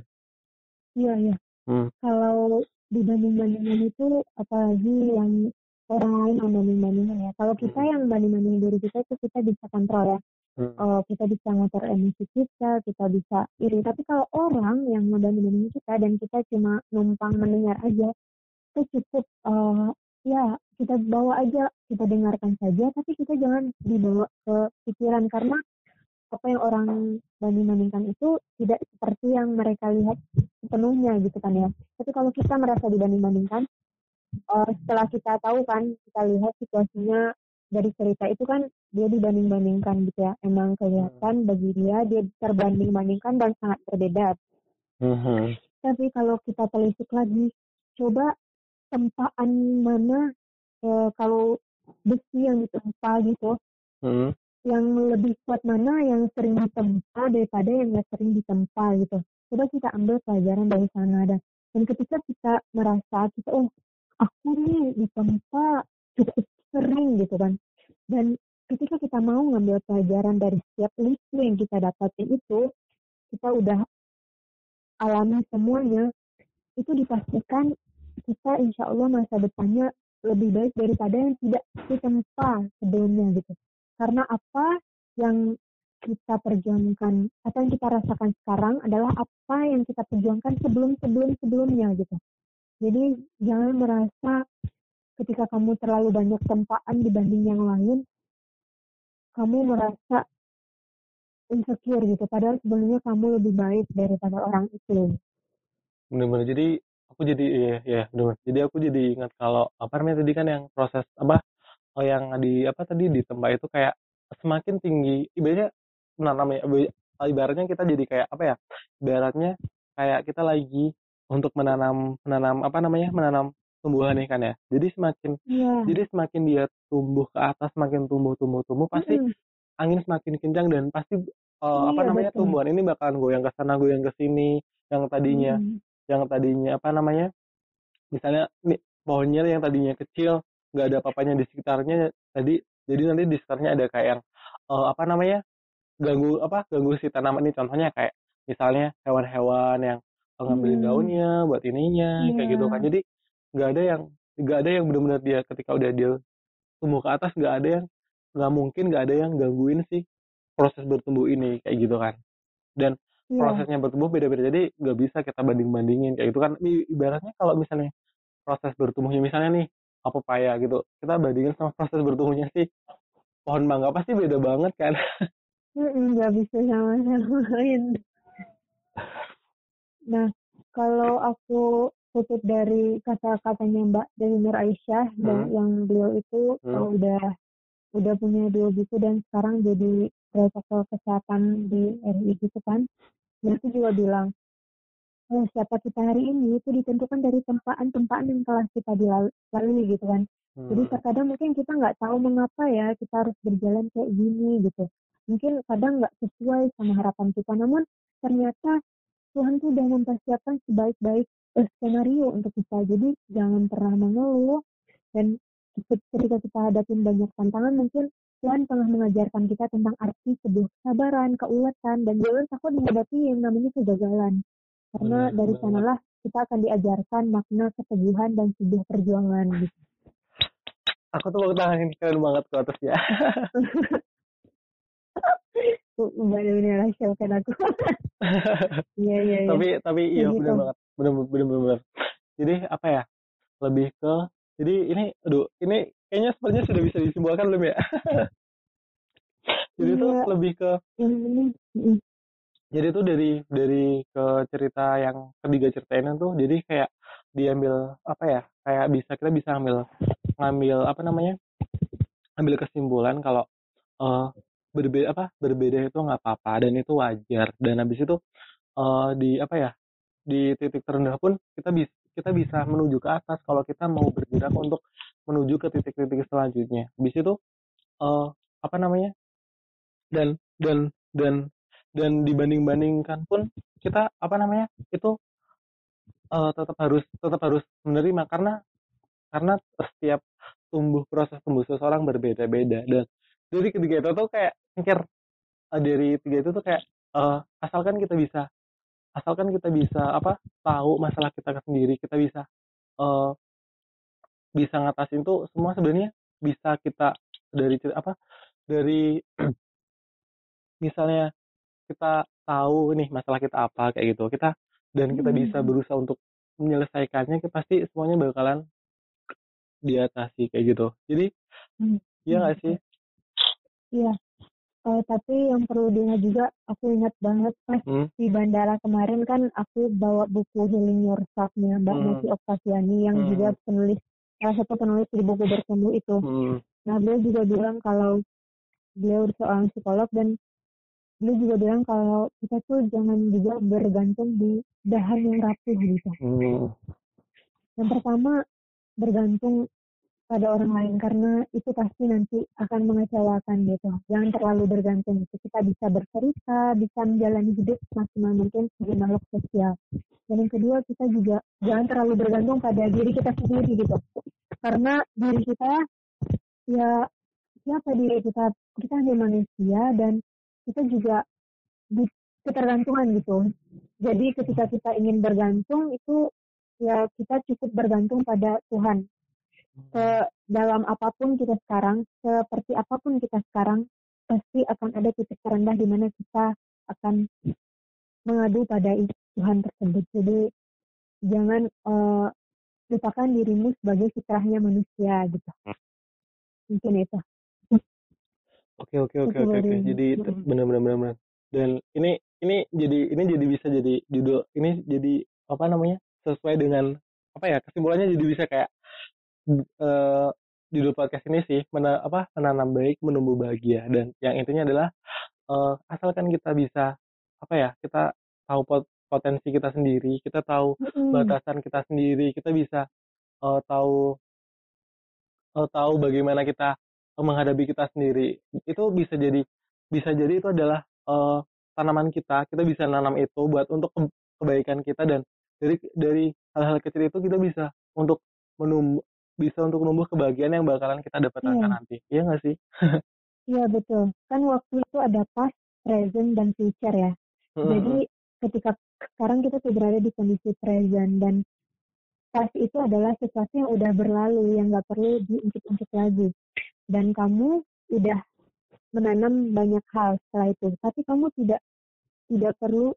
[0.94, 1.36] Iya, iya.
[1.66, 1.90] hmm.
[1.98, 2.62] Kalau
[2.94, 5.50] dibanding-bandingin itu apalagi yang
[5.92, 7.32] orang lain yang banding-bandingin ya.
[7.36, 7.90] Kalau kita Hmm.
[7.92, 10.20] yang banding-bandingin diri kita itu kita bisa kontrol ya.
[10.54, 10.74] Hmm.
[10.78, 13.80] Eh, kita bisa ngatur emosi kita, kita bisa iri.
[13.82, 18.10] Tapi kalau orang yang ngebanding-bandingin kita dan kita cuma numpang mendengar aja,
[18.74, 19.88] itu cukup eh,
[20.24, 24.56] ya kita bawa aja, kita dengarkan saja, tapi kita jangan dibawa ke
[24.88, 25.58] pikiran karena
[26.34, 26.88] apa yang orang
[27.38, 30.18] banding-bandingkan itu tidak seperti yang mereka lihat
[30.66, 31.70] sepenuhnya gitu kan ya.
[32.02, 33.70] Tapi kalau kita merasa dibanding-bandingkan,
[34.34, 37.22] eh, setelah kita tahu kan, kita lihat situasinya
[37.74, 40.34] dari cerita itu kan dia dibanding-bandingkan gitu ya.
[40.46, 44.38] Emang kelihatan bagi dia dia terbanding-bandingkan dan sangat berbeda.
[45.02, 45.58] Mhm.
[45.84, 47.50] Tapi kalau kita telisik lagi,
[47.98, 48.38] coba
[48.94, 49.50] tempaan
[49.82, 50.32] mana
[50.84, 51.58] eh, kalau
[52.04, 53.58] besi yang ditempa gitu,
[54.04, 54.36] Hmm.
[54.68, 54.84] yang
[55.16, 59.18] lebih kuat mana yang sering ditempa daripada yang nggak sering ditempa gitu.
[59.48, 61.40] Coba kita ambil pelajaran dari sana dan
[61.74, 63.72] dan ketika kita merasa kita oh
[64.20, 65.86] aku nih ditempa
[66.18, 67.54] cukup sering gitu kan.
[68.10, 68.38] Dan
[68.70, 72.70] ketika kita mau ngambil pelajaran dari setiap listu yang kita dapatin itu
[73.34, 73.80] kita udah
[75.02, 76.14] alami semuanya
[76.78, 77.74] itu dipastikan
[78.24, 79.90] kita insya Allah masa depannya
[80.24, 83.54] lebih baik daripada yang tidak ditempa sebelumnya gitu.
[84.00, 84.80] Karena apa
[85.20, 85.58] yang
[86.04, 91.96] kita perjuangkan apa yang kita rasakan sekarang adalah apa yang kita perjuangkan sebelum sebelum sebelumnya
[91.96, 92.16] gitu
[92.84, 93.04] jadi
[93.40, 94.34] jangan merasa
[95.16, 98.04] ketika kamu terlalu banyak tempaan dibanding yang lain
[99.34, 100.28] kamu merasa
[101.50, 102.26] insecure gitu.
[102.30, 105.16] Padahal sebenarnya kamu lebih baik daripada orang itu.
[106.10, 106.46] Bener-bener.
[106.50, 106.68] Jadi
[107.14, 110.64] aku jadi iya ya bener jadi aku jadi ingat kalau apa namanya tadi kan yang
[110.74, 111.46] proses apa
[111.94, 113.94] oh yang di apa tadi di tempat itu kayak
[114.42, 115.30] semakin tinggi.
[115.38, 115.70] Ibaratnya
[116.18, 116.94] menanam ya iba-
[117.30, 118.56] ibaratnya kita jadi kayak apa ya
[119.02, 119.52] ibaratnya
[119.94, 120.90] kayak kita lagi
[121.34, 123.46] untuk menanam menanam apa namanya menanam
[123.82, 128.38] tumbuhan nih kan ya jadi semakin iya jadi semakin dia tumbuh ke atas semakin tumbuh
[128.38, 129.34] tumbuh tumbuh pasti Mm-mm.
[129.82, 132.40] angin semakin kencang dan pasti eh, apa Iya, namanya betul.
[132.46, 135.78] tumbuhan ini bakalan goyang ke sana goyang ke sini yang tadinya Mm.
[136.12, 137.28] yang tadinya apa namanya
[138.12, 141.96] misalnya nih pohonnya yang tadinya kecil nggak ada apa-apanya di sekitarnya
[142.32, 144.22] tadi jadi nanti di sekitarnya ada kayak yang
[144.72, 145.38] eh, apa namanya
[146.00, 148.14] ganggu apa ganggu si tanaman ini contohnya kayak
[148.44, 150.00] misalnya hewan-hewan yang
[150.42, 150.86] ngambilin Hmm.
[150.90, 152.54] daunnya buat ininya kayak Iya.
[152.58, 153.00] gitu kan jadi
[153.54, 154.02] nggak ada yang
[154.34, 156.10] nggak ada yang benar-benar dia ketika udah dia
[156.82, 157.86] tumbuh ke atas nggak ada yang
[158.34, 160.02] nggak mungkin nggak ada yang gangguin sih
[160.58, 162.14] proses bertumbuh ini kayak gitu kan
[162.74, 162.98] dan
[163.30, 163.40] Iya.
[163.40, 167.90] prosesnya bertumbuh beda-beda jadi nggak bisa kita banding-bandingin kayak gitu kan ibaratnya kalau misalnya
[168.44, 169.66] proses bertumbuhnya misalnya nih
[170.04, 172.68] apa paya gitu kita bandingin sama proses bertumbuhnya sih
[173.46, 174.94] pohon mangga pasti beda banget kan
[175.74, 177.84] nggak bisa sama-samain.
[180.04, 180.28] Nah,
[180.76, 185.54] kalau aku kutip dari kata-katanya Mbak Dewi Nur Aisyah dan Hmm.
[185.54, 186.74] yang beliau itu Hmm.
[186.76, 187.24] uh, udah
[187.94, 192.86] udah punya dua buku dan sekarang jadi protokol kesehatan di RI gitu kan.
[193.46, 194.28] Dia itu juga bilang,
[195.30, 200.26] oh siapa kita hari ini itu ditentukan dari tempaan-tempaan yang telah kita dilalui gitu kan.
[200.70, 200.92] Jadi Hmm.
[200.94, 204.86] terkadang mungkin kita nggak tahu mengapa ya kita harus berjalan kayak gini gitu.
[205.30, 207.82] Mungkin kadang nggak sesuai sama harapan kita, namun
[208.22, 208.82] ternyata
[209.34, 211.26] Tuhan tuh udah mempersiapkan sebaik-baik
[211.58, 212.86] eh, skenario untuk kita.
[212.86, 214.62] Jadi jangan pernah mengeluh
[215.14, 215.38] dan
[215.90, 218.14] ketika kita hadapin banyak tantangan mungkin
[218.46, 223.72] Tuhan tengah mengajarkan kita tentang arti sebuah kesabaran, keuletan, dan jangan takut menghadapi yang namanya
[223.72, 224.44] kegagalan.
[224.94, 229.80] Karena Bener dari sanalah kita akan diajarkan makna keteguhan dan sebuah perjuangan gitu.
[231.14, 232.98] Aku tuh mau tangan ini keren banget ke atas ya.
[235.98, 237.52] Benar-benar rahasia aku.
[238.96, 239.50] Iya, iya, iya.
[239.52, 240.60] tapi tapi iya bener gitu.
[240.64, 240.76] banget.
[240.96, 241.58] Bener bener.
[241.60, 241.80] bener.
[242.40, 243.04] Jadi apa ya?
[243.60, 244.14] Lebih ke
[244.58, 247.76] jadi ini aduh ini kayaknya sepertinya sudah bisa disimpulkan belum ya?
[249.78, 250.26] jadi tuh Iya.
[250.30, 250.72] lebih ke
[252.74, 256.90] jadi tuh dari dari ke cerita yang ketiga ceritain tuh jadi kayak
[257.34, 259.86] diambil apa ya kayak bisa kita bisa ngambil
[260.38, 261.34] ngambil apa namanya
[262.38, 263.46] ambil kesimpulan kalau
[264.02, 264.28] eh
[264.76, 267.48] berbeda apa berbeda itu nggak apa-apa dan itu wajar.
[267.62, 268.16] Dan habis itu
[268.80, 269.72] eh di apa ya
[270.24, 274.54] di titik terendah pun kita bisa kita bisa menuju ke atas kalau kita mau bergerak
[274.54, 274.82] untuk
[275.30, 276.90] menuju ke titik-titik selanjutnya.
[276.98, 277.34] Habis itu
[278.02, 278.28] eh
[278.64, 279.12] apa namanya
[280.14, 281.34] dan dan dan
[281.94, 283.50] dan dibanding-bandingkan pun
[283.84, 285.18] kita apa namanya itu
[286.34, 288.54] eh, tetap harus tetap harus menerima karena
[289.34, 290.22] karena setiap
[290.70, 292.86] tumbuh proses tumbuh seseorang berbeda-beda.
[292.86, 293.06] Dan
[293.54, 294.98] dari ketiga itu tuh kayak mikir
[295.74, 296.82] eh, dari tiga itu tuh kayak
[297.18, 298.42] eh, asalkan kita bisa
[299.14, 302.42] asalkan kita bisa apa tahu masalah kita sendiri kita bisa
[303.02, 303.32] eh,
[304.54, 306.10] bisa ngatasin tuh semua sebenarnya
[306.42, 307.14] bisa kita
[307.54, 308.14] dari apa
[308.70, 309.18] dari
[310.86, 311.32] misalnya
[311.90, 314.54] kita tahu nih masalah kita apa kayak gitu kita
[314.94, 315.40] dan kita Hmm.
[315.42, 316.18] bisa berusaha untuk
[316.62, 318.66] menyelesaikannya kita pasti semuanya bakalan
[319.84, 321.26] diatasi kayak gitu jadi
[321.82, 321.98] Hmm.
[322.24, 322.44] iya Hmm.
[322.46, 322.76] nggak sih
[323.94, 324.14] Iya.
[324.84, 328.12] Eh, tapi yang perlu diingat juga, aku ingat banget pas hmm?
[328.20, 332.06] di bandara kemarin kan aku bawa buku Healing Yourself-nya Mbak Hmm.
[332.12, 333.30] Nasi Oktasiani yang Hmm.
[333.32, 334.00] juga penulis
[334.44, 336.16] salah satu penulis di buku bertemu itu.
[336.20, 336.56] Hmm.
[336.84, 338.20] Nah beliau juga bilang kalau
[339.00, 340.36] beliau seorang psikolog dan
[341.24, 346.10] beliau juga bilang kalau kita tuh jangan juga bergantung di dahan yang rapuh gitu.
[346.20, 346.76] Hmm.
[347.80, 348.44] Yang pertama
[349.00, 349.72] bergantung
[350.34, 354.02] pada orang lain karena itu pasti nanti akan mengecewakan gitu.
[354.10, 355.30] Jangan terlalu bergantung.
[355.30, 359.78] Kita bisa bercerita, bisa menjalani hidup maksimal mungkin sebagai makhluk sosial.
[360.26, 363.98] Dan yang kedua kita juga jangan terlalu bergantung pada diri kita sendiri gitu.
[364.58, 365.72] Karena diri kita
[366.66, 367.06] ya
[367.62, 368.46] siapa diri kita?
[368.74, 370.18] Kita hanya manusia dan
[370.66, 371.22] kita juga
[371.94, 372.10] di
[372.42, 373.54] ketergantungan gitu.
[374.02, 376.34] Jadi ketika kita ingin bergantung itu
[376.82, 379.06] ya kita cukup bergantung pada Tuhan
[379.74, 380.08] ke
[380.46, 383.90] dalam apa pun kita sekarang, seperti apa pun kita sekarang,
[384.30, 386.54] pasti akan ada titik terendah di mana kita
[386.90, 387.26] akan
[388.24, 388.94] mengadu pada
[389.34, 390.04] Tuhan tersebut.
[390.14, 390.40] Jadi
[391.26, 392.28] jangan eh,
[392.94, 395.50] lupakan dirimu sebagai fitrahnya manusia gitu.
[396.70, 397.20] Mungkin itu.
[398.82, 399.76] Oke oke oke oke oke.
[399.86, 401.16] Jadi benar benar benar benar.
[401.54, 405.14] Dan ini ini jadi ini jadi bisa jadi judul ini jadi
[405.48, 406.98] apa namanya sesuai dengan
[407.34, 408.73] apa ya kesimpulannya jadi bisa kayak
[409.50, 410.30] eh
[410.74, 413.86] judul podcast ini sih mena, apa menanam baik menumbuh bahagia.
[413.92, 414.88] Dan yang intinya adalah
[415.52, 416.86] eh, asalkan kita bisa
[417.44, 418.16] apa ya kita
[418.48, 421.12] tahu pot- potensi kita sendiri kita tahu Mm-mm.
[421.14, 422.88] batasan kita sendiri kita bisa
[423.44, 424.16] eh, tahu
[425.58, 426.76] eh, tahu bagaimana kita
[427.20, 428.40] menghadapi kita sendiri.
[428.66, 429.42] Itu bisa jadi
[429.94, 431.40] bisa jadi itu adalah eh,
[431.78, 432.50] tanaman kita.
[432.50, 435.22] Kita bisa nanam itu buat untuk ke- kebaikan kita dan
[435.62, 436.26] dari dari
[436.58, 437.66] hal-hal kecil itu kita bisa
[437.96, 438.20] untuk
[438.60, 439.02] menumbuh
[439.36, 441.68] bisa untuk menumbuh kebahagiaan yang bakalan kita dapatkan Iya.
[441.68, 442.56] nanti iya nggak sih
[443.44, 444.16] Iya betul.
[444.32, 445.52] Kan waktu itu ada past,
[445.84, 447.12] present, dan future ya.
[447.60, 448.08] Jadi
[448.40, 448.72] ketika
[449.04, 451.44] sekarang kita tuh berada di kondisi present dan
[452.32, 456.32] past itu adalah sesuatu yang udah berlalu yang nggak perlu diungkit-ungkit lagi.
[456.88, 458.20] Dan kamu udah
[458.96, 460.68] menanam banyak hal setelah itu.
[460.80, 461.60] Tapi kamu tidak
[462.32, 462.96] tidak perlu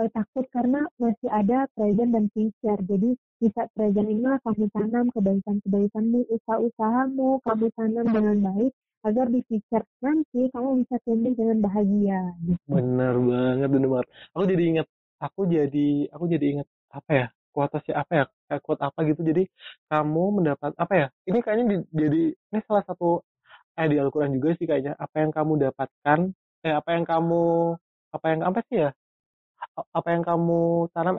[0.00, 2.80] eh, takut karena masih ada present dan future.
[2.86, 8.72] Jadi di saat present inilah kamu tanam kebaikan-kebaikanmu, usaha-usahamu, kamu tanam dengan baik
[9.06, 12.20] agar di future nanti kamu bisa tumbuh dengan bahagia.
[12.42, 12.58] Gitu.
[12.68, 14.86] bener banget bener banget aku jadi ingat
[15.24, 19.42] aku jadi aku jadi ingat apa ya kuotasi apa ya kayak quote apa gitu jadi
[19.90, 23.24] kamu mendapat apa ya ini kayaknya di- jadi ini salah satu
[23.78, 26.18] eh di Al-Quran juga sih kayaknya apa yang kamu dapatkan
[26.66, 27.42] eh apa yang kamu
[28.14, 28.90] apa yang apa sih ya
[29.94, 30.60] apa yang kamu
[30.92, 31.14] tanam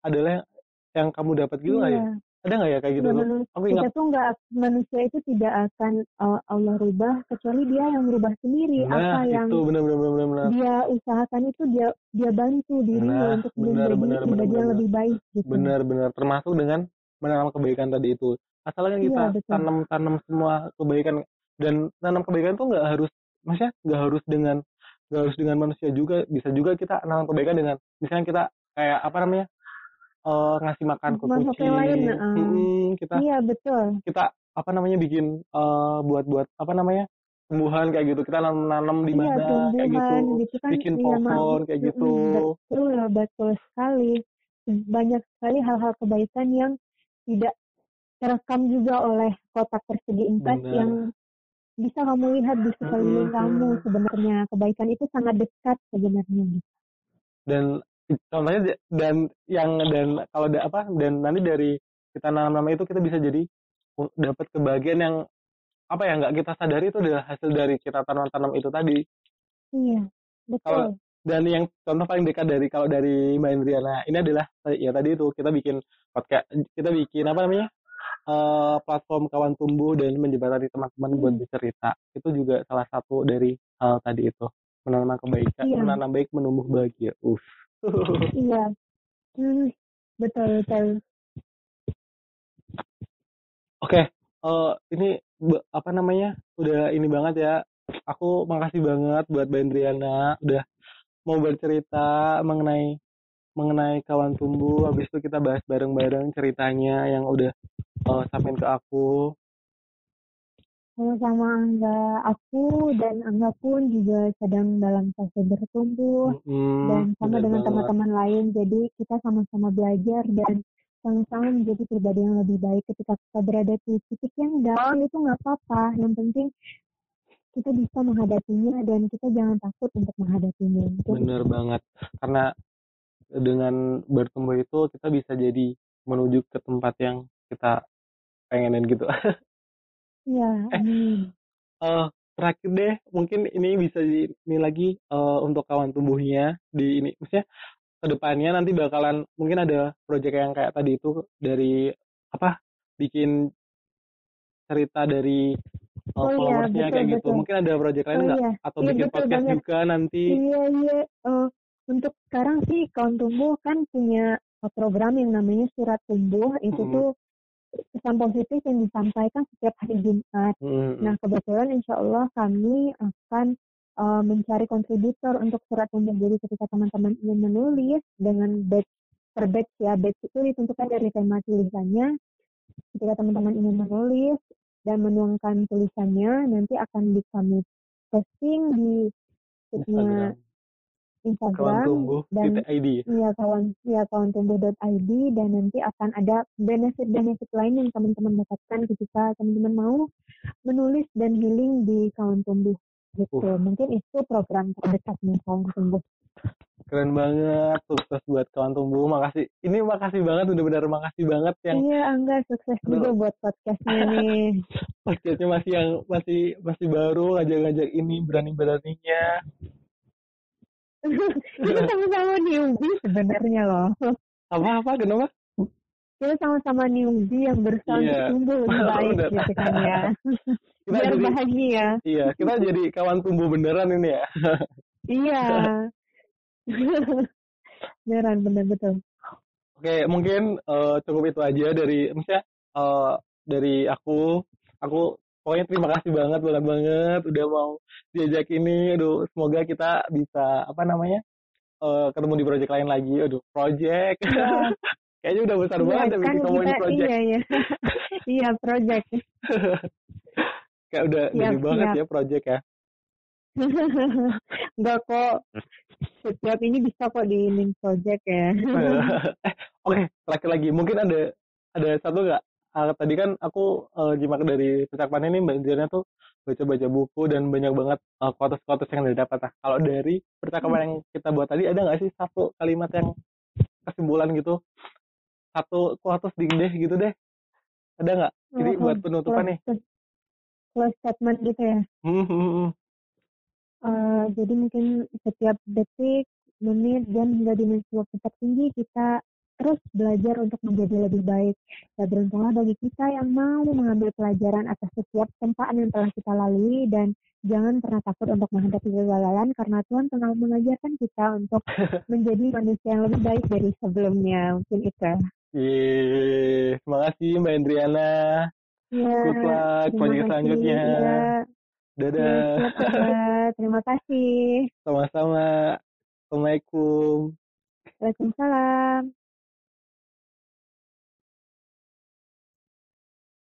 [0.00, 0.46] adalah yang,
[0.94, 2.12] yang kamu dapat gitu lah ya Iya,
[2.44, 3.20] Ada nggak ya kayak gitu Ya, tuh?
[3.24, 3.90] menurut Aku kita ingat.
[3.96, 9.00] tuh nggak manusia itu tidak akan uh, Allah rubah kecuali dia yang merubah sendiri Nah,
[9.00, 10.48] apa yang itu benar benar benar benar.
[10.52, 14.72] dia usahakan itu dia dia bantu dirinya Nah, untuk benar, menjadi benar, benar, yang benar.
[14.76, 15.46] lebih baik gitu.
[15.48, 16.80] Benar benar termasuk dengan
[17.24, 18.30] menanam kebaikan tadi itu.
[18.62, 19.48] Asalkan Iya, kita betul.
[19.48, 21.14] tanam-tanam semua kebaikan
[21.56, 24.56] dan tanam kebaikan tuh nggak harus maksudnya nggak harus dengan
[25.14, 28.42] nggak harus dengan manusia juga bisa juga kita nanam kebaikan dengan misalnya kita
[28.74, 29.46] kayak apa namanya
[30.24, 33.84] eh ngasih makan ke Makhluk kucing lain, uh, Mm-mm, kita Iya betul.
[34.02, 37.04] kita apa namanya bikin eh buat buat apa namanya
[37.46, 40.70] tumbuhan kayak gitu kita nanam nanam di Iya mana kayak tumbuhan gitu gitu kan.
[40.74, 44.12] bikin Iya pohon kayak gitu betul betul sekali.
[44.66, 46.72] Banyak sekali hal-hal kebaikan yang
[47.28, 47.54] tidak
[48.16, 50.90] terekam juga oleh kotak persegi empat yang
[51.74, 53.34] bisa kamu lihat di sekeliling Mm-mm.
[53.34, 56.46] kamu sebenarnya kebaikan itu sangat dekat sebenarnya.
[57.44, 57.64] dan
[58.30, 59.14] contohnya dan
[59.50, 61.70] yang dan kalau ada apa dan nanti dari
[62.14, 63.42] kita nanam-nanam itu kita bisa jadi
[64.14, 65.16] dapat kebahagiaan yang
[65.84, 68.98] apa ya nggak kita sadari itu adalah hasil dari kita tanam-tanam itu tadi
[69.74, 70.02] Iya
[70.46, 70.62] betul.
[70.62, 70.94] Kalau-
[71.24, 75.32] dan yang contoh paling dekat dari kalau dari Mbak Indriana ini adalah ya tadi itu
[75.32, 75.80] kita bikin
[76.12, 76.44] podcast
[76.76, 77.66] kita bikin apa namanya
[78.24, 81.20] eh, platform kawan tumbuh dan menjembatani teman-teman Hmm.
[81.20, 84.46] buat bercerita itu juga salah satu dari hal tadi itu
[84.84, 85.78] menanam kebaikan Iya.
[85.80, 87.40] menanam baik menumbuh bahagia uh
[88.36, 88.62] Iya.
[89.34, 89.66] Hmm,
[90.16, 90.86] betul betul.
[93.82, 95.20] Oke, eh ini
[95.68, 96.38] apa namanya?
[96.56, 97.54] Udah ini banget ya.
[98.08, 100.62] Aku makasih banget buat Mbak Indriana udah
[101.28, 102.96] mau bercerita mengenai
[103.52, 104.88] mengenai kawan tumbuh.
[104.88, 107.52] Habis itu kita bahas bareng-bareng ceritanya yang udah
[108.04, 109.32] eh, sampein ke aku.
[110.94, 117.66] Sama-sama Angga, aku dan Angga pun juga sedang dalam fase bertumbuh Mm-mm, dan sama dengan
[117.66, 118.44] teman-teman lain.
[118.54, 120.62] Jadi kita sama-sama belajar dan
[121.02, 122.82] sama-sama menjadi pribadi yang lebih baik.
[122.86, 125.98] Ketika kita berada di titik yang down itu nggak apa-apa.
[125.98, 126.46] Yang penting
[127.58, 130.84] kita bisa menghadapinya dan kita jangan takut untuk menghadapinya.
[130.94, 131.82] Itu Bener banget.
[132.22, 132.44] Karena
[133.34, 135.74] dengan bertumbuh itu kita bisa jadi
[136.06, 137.82] menuju ke tempat yang kita
[138.50, 139.04] pengenin gitu.
[140.26, 140.82] ya, Eh,
[141.84, 147.10] eh terakhir deh mungkin ini bisa di, ini lagi eh, untuk kawan tumbuhnya di ini
[147.20, 147.44] maksudnya
[148.02, 151.90] ke depannya nanti bakalan mungkin ada proyek yang kayak tadi itu dari
[152.34, 152.58] apa
[153.00, 153.30] bikin
[154.68, 155.54] cerita dari
[156.18, 157.34] eh, Oh iya, followersnya betul, kayak gitu betul.
[157.36, 159.58] mungkin ada proyek lain Oh nggak iya, atau iya bikin betul podcast banget.
[159.58, 160.96] juga nanti Iya iya.
[161.28, 161.46] Eh,
[161.92, 164.40] untuk sekarang sih kawan tumbuh kan punya
[164.76, 166.56] program yang namanya surat tumbuh.
[166.64, 166.92] Itu Mm-mm.
[166.94, 167.06] tuh
[167.94, 170.54] pesan positif yang disampaikan setiap hari Jumat.
[170.60, 171.02] Mm-mm.
[171.02, 173.46] Nah kebetulan Insya Allah kami akan
[173.98, 176.14] eh, mencari kontributor untuk surat tumbuh.
[176.14, 178.90] Jadi ketika teman-teman ingin menulis dengan batch
[179.34, 182.14] per batch ya, batch itu ditentukan dari tema tulisannya.
[182.94, 184.38] Ketika teman-teman ingin menulis
[184.86, 187.58] dan menuangkan tulisannya, nanti akan di kami
[188.14, 188.96] posting di
[189.74, 190.38] feednya
[191.24, 196.36] Instagram kawan Instagram tumbuh dan ID ya kawan ya kawan tumbuh.id dan nanti akan ada
[196.60, 199.96] benefit-benefit lain yang teman-teman dapatkan ketika teman-teman mau
[200.68, 202.76] menulis dan healing di kawan tumbuh
[203.16, 203.40] gitu.
[203.40, 203.58] Uh.
[203.58, 206.02] Mungkin itu program terdekatnya kawan tumbuh.
[206.84, 212.02] keren banget sukses buat kawan tumbuh makasih ini makasih banget bener-bener makasih banget yang Iya,
[212.12, 212.92] Angga sukses Aduh.
[212.92, 214.60] juga buat podcastnya nih.
[215.08, 219.22] podcastnya masih yang masih masih baru ngajak-ngajak ini berani-beraninya
[221.54, 223.88] Kita sama-sama newbie sebenarnya loh.
[224.48, 225.26] apa-apa kenapa
[226.14, 228.28] Kita sama-sama newbie yang berusaha untuk Iya.
[228.30, 229.98] tumbuh lebih baik gitu kan ya.
[230.84, 231.86] kita Biar jadi bahagia.
[232.04, 234.24] iya kita jadi kawan tumbuh beneran ini ya
[235.24, 235.44] Iya.
[238.04, 238.94] Beneran bener betul.
[239.76, 242.42] oke mungkin eh, cukup itu aja dari misalnya
[242.74, 243.12] eh,
[243.44, 244.40] dari aku
[244.78, 245.00] aku
[245.44, 247.70] pokoknya terima kasih banget banget banget udah mau
[248.10, 251.20] diajak ini aduh semoga kita bisa apa namanya
[251.78, 254.48] eh, ketemu di project lain lagi aduh project Iya.
[255.20, 257.40] kayaknya udah besar Iya, banget ya kan ngomongin kita project iya iya.
[258.34, 259.06] iya project.
[260.90, 261.96] kayak udah Siap, gede banget siap.
[261.96, 262.58] ya project ya
[264.74, 265.34] Enggak kok.
[266.20, 268.50] Setiap ini bisa kok di link project ya.
[268.50, 269.00] eh,
[269.86, 270.68] Oke, terakhir lagi.
[270.70, 271.20] Mungkin ada
[271.70, 272.42] ada satu nggak?
[272.74, 276.02] Ah, tadi kan aku uh, jimak dari percakapan ini Mbak Diana tuh
[276.42, 279.38] baca-baca buku dan banyak banget eh, quotes-quotes yang didapat.
[279.46, 283.14] Nah, kalau dari percakapan yang kita buat tadi ada nggak sih satu kalimat yang
[283.86, 284.58] kesimpulan gitu?
[285.54, 287.14] Satu quotes ding deh gitu deh.
[288.02, 288.32] Ada nggak?
[288.58, 289.58] Jadi Oh, buat penutupan nih.
[289.62, 289.86] close-
[290.74, 291.78] Close statement gitu ya.
[292.02, 292.70] Hmm, hmm, hmm.
[293.84, 294.84] Eh, jadi mungkin
[295.22, 296.26] setiap detik,
[296.58, 299.22] menit, jam hingga dimensi waktu tertinggi kita
[299.54, 301.56] terus belajar untuk menjadi lebih baik.
[301.96, 306.86] Ya beruntunglah bagi kita yang mau mengambil pelajaran atas setiap tempaan yang telah kita lalui
[306.90, 311.62] dan jangan pernah takut untuk menghadapi kegagalan karena Tuhan telah mengajarkan kita untuk
[312.12, 314.42] menjadi manusia yang lebih baik dari sebelumnya.
[314.58, 315.12] Mungkin itu.
[315.54, 318.10] Yeay, makasih Mbak Indriana.
[318.90, 320.28] Ya, Good luck terima proyek kasih.
[320.28, 320.78] selanjutnya.
[320.82, 321.22] Ya,
[321.94, 322.26] Dadah.
[322.26, 323.50] ya, Sobat.
[323.54, 324.34] Terima kasih.
[324.82, 325.46] Sama-sama.
[326.26, 327.38] Assalamualaikum.
[328.02, 329.23] Waalaikumsalam.